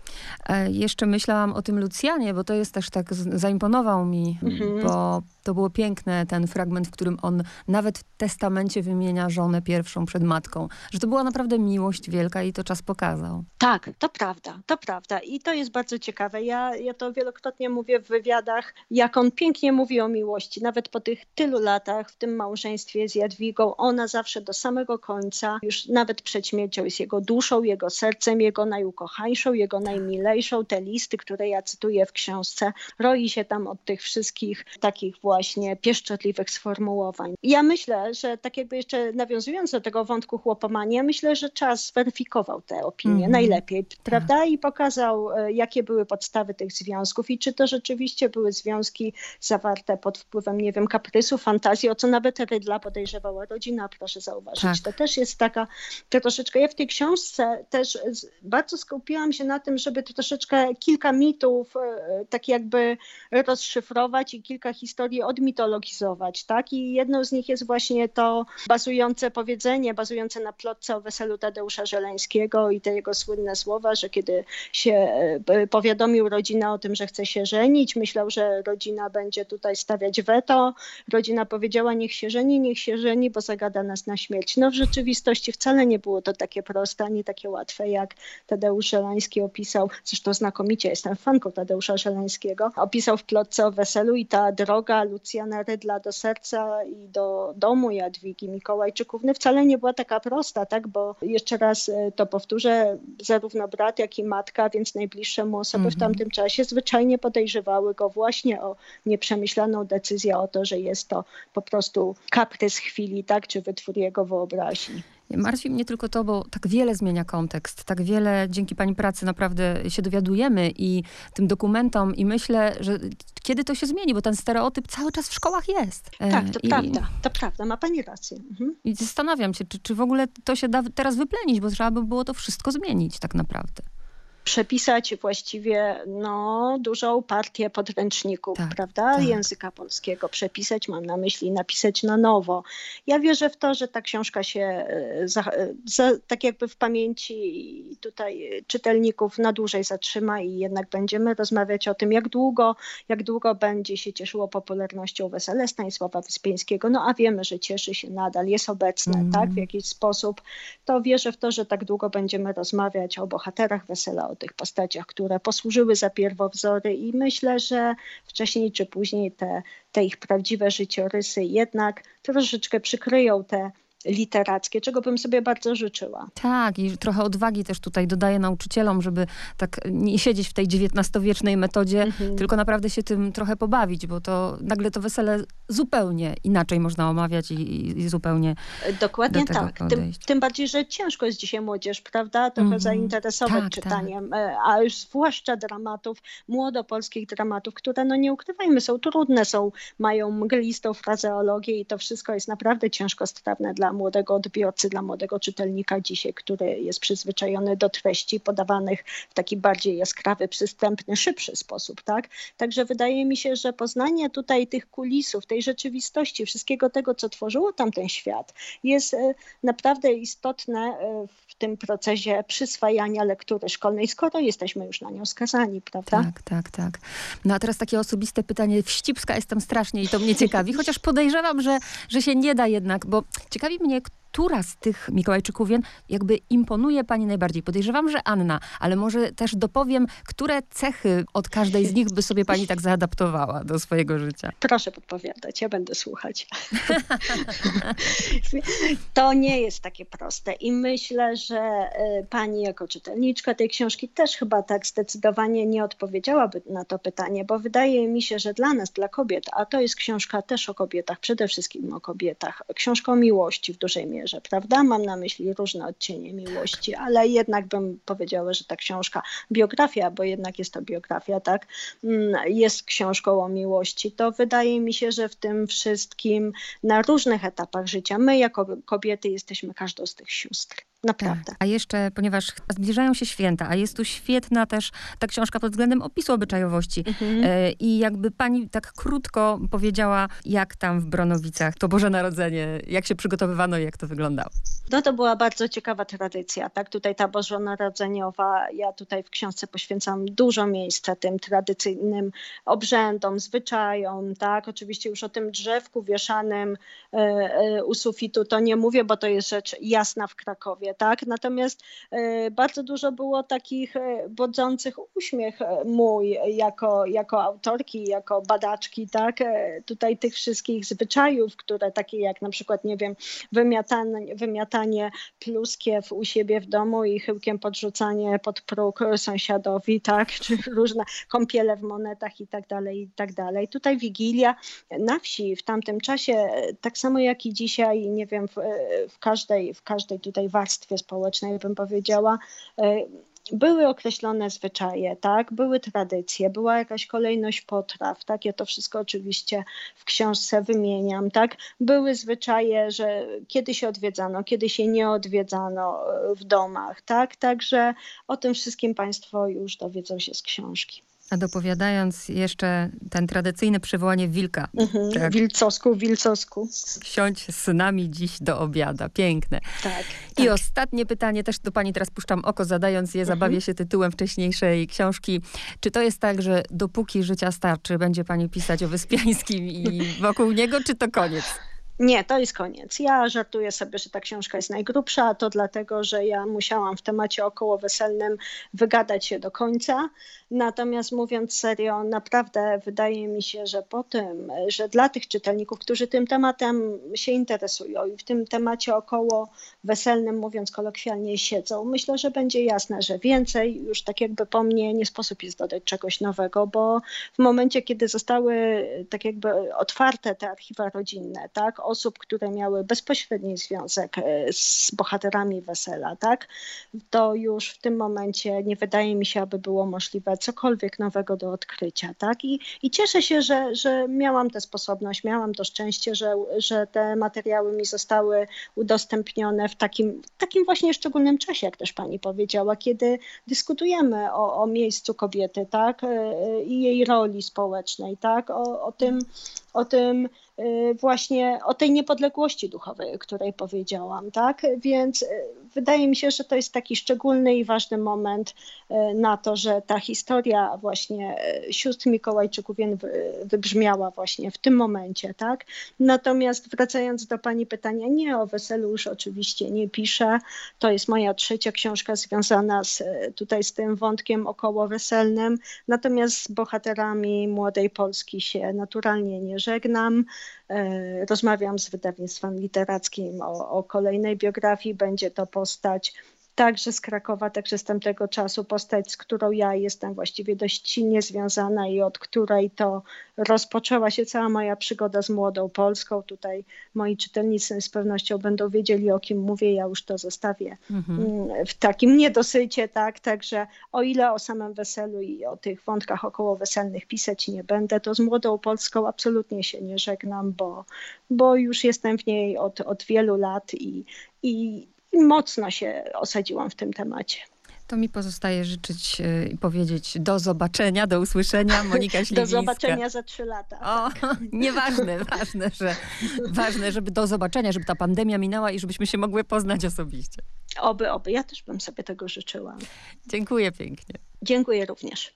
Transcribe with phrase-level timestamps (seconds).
[0.50, 4.84] E, jeszcze myślałam o tym Lucjanie, bo to jest też tak, zaimponował mi, mhm.
[4.84, 10.06] bo to było piękne, ten fragment, w którym on nawet w testamencie wymienia żonę pierwszą
[10.06, 10.68] przed matką.
[10.92, 13.44] Że to była naprawdę miłość wielka i to czas pokazał.
[13.58, 15.20] Tak, to prawda, to prawda.
[15.20, 16.44] I to jest bardzo ciekawe.
[16.44, 20.64] Ja, ja to wielokrotnie mówię w wywiadach, jak on pięknie mówi o miłości.
[20.64, 25.60] Nawet po tych tylu latach w tym małżeństwie z Jadwigą, ona zawsze do samego końca,
[25.64, 30.66] już nawet przed śmiercią jest jego duszą, jego sercem, jego najukochańszą, jego najmilejszą.
[30.66, 35.35] Te listy, które ja cytuję w książce, roi się tam od tych wszystkich takich właśnie
[35.36, 37.36] właśnie pieszczotliwych sformułowań.
[37.44, 42.62] Ja myślę, że tak jakby jeszcze nawiązując do tego wątku chłopomania, myślę, że czas zweryfikował
[42.62, 43.32] te opinie mm -hmm.
[43.32, 44.00] najlepiej, tak.
[44.04, 44.46] prawda?
[44.46, 49.98] I pokazał, e, jakie były podstawy tych związków i czy to rzeczywiście były związki zawarte
[49.98, 54.62] pod wpływem, nie wiem, kaprysu, fantazji, o co nawet Rydla podejrzewała rodzina, proszę zauważyć.
[54.62, 54.94] Tak.
[54.94, 55.68] To też jest taka
[56.10, 57.98] troszeczkę, ja w tej książce też
[58.42, 62.98] bardzo skupiłam się na tym, żeby troszeczkę kilka mitów e, tak jakby
[63.32, 66.74] rozszyfrować i kilka historii odmitologizować, tak?
[66.74, 71.86] I jedną z nich jest właśnie to bazujące powiedzenie, bazujące na plotce o weselu Tadeusza
[71.86, 74.94] Żeleńskiego i te jego słynne słowa, że kiedy się
[75.48, 80.22] e, powiadomił rodzinę o tym, że chce się żenić, myślał, że rodzina będzie tutaj stawiać
[80.22, 80.74] weto.
[81.14, 84.58] Rodzina powiedziała, niech się żeni, niech się żeni, bo zagada nas na śmierć.
[84.58, 88.16] No w rzeczywistości wcale nie było to takie proste, ani takie łatwe, jak
[88.48, 94.26] Tadeusz Żeleński opisał, zresztą znakomicie, jestem fanką Tadeusza Żeleńskiego, opisał w plotce o weselu i
[94.26, 99.94] ta droga Lucjana Rydla do serca i do domu Jadwigi Mikołajczyków no wcale nie była
[99.94, 100.88] taka prosta, tak?
[100.88, 105.84] bo jeszcze raz e, to powtórzę, zarówno brat, jak i matka, więc najbliższe mu osoby
[105.84, 106.00] w mhm.
[106.00, 108.76] tamtym czasie zwyczajnie podejrzewały go właśnie o
[109.06, 111.24] nieprzemyślaną decyzję o to, że jest to
[111.54, 113.48] po prostu kaprys chwili, tak?
[113.48, 115.04] czy wytwór jego wyobraźni.
[115.30, 119.90] Martwi mnie tylko to, bo tak wiele zmienia kontekst, tak wiele dzięki pani pracy naprawdę
[119.90, 123.00] się dowiadujemy i tym dokumentom i myślę, że
[123.46, 126.12] kiedy to się zmieni, bo ten stereotyp cały czas w szkołach jest.
[126.20, 128.38] E, tak, to I, prawda, to prawda, ma pani rację.
[128.52, 128.76] Mhm.
[128.84, 132.04] I zastanawiam się, czy, czy w ogóle to się da teraz wyplenić, bo trzeba by
[132.04, 133.84] było to wszystko zmienić tak naprawdę
[134.46, 139.24] przepisać właściwie no, dużą partię podręczników, tak, prawda, tak.
[139.24, 140.30] języka polskiego.
[140.30, 142.64] Przepisać, mam na myśli, napisać na nowo.
[143.08, 146.76] Ja wierzę w to, że ta książka się e, za, e, za, tak jakby w
[146.76, 152.76] pamięci tutaj czytelników na dłużej zatrzyma i jednak będziemy rozmawiać o tym, jak długo,
[153.10, 156.90] jak długo będzie się cieszyło popularnością Wesele Stanisława Wyspiańskiego.
[156.90, 159.32] No a wiemy, że cieszy się nadal, jest obecne, mm.
[159.32, 160.42] tak, w jakiś sposób.
[160.86, 165.06] To wierzę w to, że tak długo będziemy rozmawiać o bohaterach Wesela, o tych postaciach,
[165.06, 167.96] które posłużyły za pierwowzory i myślę, że
[168.26, 173.72] wcześniej czy później te, te ich prawdziwe życiorysy jednak troszeczkę przykryją te
[174.06, 176.28] literackie, czego bym sobie bardzo życzyła.
[176.42, 181.58] Tak, i trochę odwagi też tutaj dodaję nauczycielom, żeby tak nie siedzieć w tej XIX-wiecznej
[181.58, 182.36] metodzie, mhm.
[182.36, 187.52] tylko naprawdę się tym trochę pobawić, bo to nagle to wesele zupełnie inaczej można omawiać
[187.52, 188.56] i, i zupełnie
[189.00, 189.78] Dokładnie tak.
[189.90, 192.82] Tym, tym, bardziej, że ciężko jest dzisiaj młodzież, prawda, trochę mhm.
[192.82, 194.58] zainteresować tak, czytaniem, tak.
[194.66, 200.94] A już zwłaszcza dramatów, młodopolskich dramatów, które, no nie ukrywajmy, są trudne, są, mają mglistą
[200.94, 206.34] frazeologię i to wszystko jest naprawdę ciężko strawne dla młodego odbiorcy, dla młodego czytelnika dzisiaj,
[206.34, 212.02] który jest przyzwyczajony do treści podawanych w taki bardziej jaskrawy, przystępny, szybszy sposób.
[212.02, 212.30] Tak?
[212.58, 217.74] Także wydaje mi się, że poznanie tutaj tych kulisów, tej rzeczywistości, wszystkiego tego, co tworzyło
[217.74, 218.54] tamten świat,
[218.84, 225.10] jest e, naprawdę istotne e, w tym procesie przyswajania lektury szkolnej, skoro jesteśmy już na
[225.10, 226.24] nią skazani, prawda?
[226.24, 227.00] Tak, tak, tak.
[227.46, 228.84] No a teraz takie osobiste pytanie.
[228.84, 231.78] Wścibska jestem strasznie i to mnie ciekawi, chociaż podejrzewam, że,
[232.10, 234.02] że się nie da jednak, bo ciekawi mnie,
[234.36, 235.70] która z tych Mikołajczyków
[236.10, 237.64] jakby imponuje pani najbardziej?
[237.64, 242.46] Podejrzewam, że Anna, ale może też dopowiem, które cechy od każdej z nich by sobie
[242.46, 244.52] pani tak zaadaptowała do swojego życia?
[244.60, 246.48] Proszę podpowiadać, ja będę słuchać.
[249.14, 251.90] to nie jest takie proste i myślę, że
[252.22, 257.46] y, pani jako czytelniczka tej książki też chyba tak zdecydowanie nie odpowiedziałaby na to pytanie,
[257.46, 260.74] bo wydaje mi się, że dla nas, dla kobiet, a to jest książka też o
[260.74, 264.84] kobietach, przede wszystkim o kobietach, książka o miłości w dużej mierze, mierze, prawda?
[264.84, 270.24] Mam na myśli różne odcienie miłości, ale jednak bym powiedziała, że ta książka, biografia, bo
[270.24, 271.68] jednak jest to biografia, tak,
[272.04, 274.12] mm, jest książką o miłości.
[274.12, 279.30] To wydaje mi się, że w tym wszystkim na różnych etapach życia my jako kobiety
[279.30, 280.86] jesteśmy każdą z tych sióstr.
[281.06, 281.46] Naprawdę.
[281.46, 281.56] Tak.
[281.60, 286.02] A jeszcze, ponieważ zbliżają się święta, a jest tu świetna też ta książka pod względem
[286.02, 287.04] opisu obyczajowości.
[287.08, 287.44] Mhm.
[287.44, 293.06] E, I jakby pani tak krótko powiedziała, jak tam w Bronowicach to Boże Narodzenie, jak
[293.06, 294.50] się przygotowywano i jak to wyglądało.
[294.92, 296.90] No to była bardzo ciekawa tradycja, tak?
[296.90, 302.32] Tutaj ta bożonarodzeniowa, ja tutaj w książce poświęcam dużo miejsca tym tradycyjnym
[302.66, 304.68] obrzędom, zwyczajom, tak?
[304.68, 306.78] Oczywiście już o tym drzewku wieszanym
[307.14, 311.26] e, e, u sufitu to nie mówię, bo to jest rzecz jasna w Krakowie, tak?
[311.28, 318.42] Natomiast e, bardzo dużo było takich e, bodzących uśmiech e, mój jako, jako autorki, jako
[318.42, 319.36] badaczki, tak?
[319.86, 323.16] Tutaj tych wszystkich zwyczajów, które takie jak na przykład, nie wiem,
[323.52, 330.32] wymiatanie, wymiatanie pluskiew u siebie w domu i chyłkiem podrzucanie pod próg sąsiadowi, tak?
[330.32, 333.68] Czy różne kąpiele w monetach i tak dalej, i tak dalej.
[333.68, 334.56] Tutaj Wigilia
[335.00, 336.48] na wsi w tamtym czasie,
[336.82, 338.56] tak samo jak i dzisiaj, nie wiem, w,
[339.10, 342.40] w każdej, w każdej tutaj warstwie warstwie społecznej, bym powiedziała,
[342.78, 343.06] e,
[343.52, 345.54] były określone zwyczaje, tak?
[345.54, 348.46] były tradycje, była jakaś kolejność potraw, tak?
[348.46, 349.64] ja to wszystko oczywiście
[349.96, 351.58] w książce wymieniam, tak?
[351.80, 357.36] były zwyczaje, że kiedy się odwiedzano, kiedy się nie odwiedzano e, w domach, tak?
[357.36, 357.94] także
[358.28, 361.02] o tym wszystkim Państwo już dowiedzą się z książki.
[361.30, 364.68] A dopowiadając jeszcze ten tradycyjne przywołanie wilka.
[364.78, 365.34] Mhm, tak?
[365.34, 366.70] Wilcosku, wilcosku.
[367.04, 369.10] Siądź z synami dziś do obiada.
[369.10, 369.60] Piękne.
[369.84, 370.04] Tak.
[370.38, 370.54] I tak.
[370.54, 373.40] ostatnie pytanie, też do pani teraz puszczam oko, zadając je, mhm.
[373.40, 375.42] zabawię się tytułem wcześniejszej książki.
[375.80, 380.52] Czy to jest tak, że dopóki życia starczy, będzie pani pisać o Wyspiańskim i wokół
[380.52, 381.46] niego, czy to koniec?
[382.00, 383.00] Nie, to jest koniec.
[383.00, 387.02] Ja żartuję sobie, że ta książka jest najgrubsza, a to dlatego, że ja musiałam w
[387.02, 388.38] temacie okołoweselnym
[388.74, 390.10] wygadać się do końca.
[390.52, 396.08] Natomiast mówiąc serio, naprawdę wydaje mi się, że po tym, że dla tych czytelników, którzy
[396.08, 399.50] tym tematem się interesują i w tym temacie około
[399.84, 404.94] weselnym, mówiąc kolokwialnie, siedzą, myślę, że będzie jasne, że więcej już tak jakby po mnie
[404.94, 407.02] nie sposób jest dodać czegoś nowego, bo
[407.34, 413.58] w momencie, kiedy zostały tak jakby otwarte te archiwa rodzinne, tak, osób, które miały bezpośredni
[413.58, 416.48] związek e, z bohaterami wesela, tak?
[417.10, 421.52] To już w tym momencie nie wydaje mi się, aby było możliwe cokolwiek nowego do
[421.52, 422.46] odkrycia, tak?
[422.46, 427.16] I, i cieszę się, że, że miałam tę sposobność, miałam to szczęście, że, że te
[427.16, 433.20] materiały mi zostały udostępnione w takim, takim właśnie szczególnym czasie, jak też pani powiedziała, kiedy
[433.48, 436.04] dyskutujemy o, o miejscu kobiety, tak?
[436.04, 438.50] E, I jej roli społecznej, tak?
[438.50, 439.20] O, o tym,
[439.74, 440.30] o tym
[441.00, 444.62] właśnie o tej niepodległości duchowej, o której powiedziałam, tak?
[444.78, 445.28] Więc y,
[445.74, 449.82] wydaje mi się, że to jest taki szczególny i ważny moment y, na to, że
[449.88, 451.36] ta historia właśnie
[451.72, 452.78] sióstr Mikołajczyków
[453.46, 455.66] wybrzmiała właśnie w tym momencie, tak?
[456.00, 460.40] Natomiast wracając do pani pytania, nie o weselu już oczywiście nie piszę.
[460.80, 463.04] To jest moja trzecia książka związana z,
[463.36, 465.58] tutaj z tym wątkiem około weselnym.
[465.88, 470.26] Natomiast z bohaterami Młodej Polski się naturalnie nie żegnam.
[470.70, 474.96] E, rozmawiam z wydawnictwem literackim o, o kolejnej biografii.
[474.96, 476.14] Będzie to postać
[476.56, 481.22] także z Krakowa, także z tamtego czasu postać, z którą ja jestem właściwie dość silnie
[481.22, 483.04] związana i od której to
[483.38, 486.24] rozpoczęła się cała moja przygoda z młodą Polską.
[486.24, 486.64] Tutaj
[486.94, 491.20] moi czytelnicy z pewnością będą wiedzieli, o kim mówię, ja już to zostawię mhm.
[491.20, 496.26] Mm, w takim niedosycie, tak, także o ile o samym weselu i o tych wątkach
[496.26, 500.86] około weselnych pisać nie będę, to z młodą Polską absolutnie się nie żegnam, bo,
[501.30, 504.06] bo już jestem w niej od, od wielu lat i,
[504.44, 507.38] i mocno się osadziłam w tym temacie.
[507.88, 511.84] To mi pozostaje życzyć e, i powiedzieć do zobaczenia, do usłyszenia.
[511.94, 512.36] Monika Śliwińska.
[512.36, 513.80] Do zobaczenia za trzy lata.
[513.80, 514.38] O, tak.
[514.54, 515.96] nieważne, ważne, że,
[516.50, 520.42] ważne, żeby do zobaczenia, żeby ta pandemia minęła i żebyśmy się mogły poznać osobiście.
[520.80, 521.32] Oby, oby.
[521.32, 522.78] Ja też bym sobie tego życzyła.
[523.28, 524.16] Dziękuję pięknie.
[524.42, 525.34] Dziękuję również.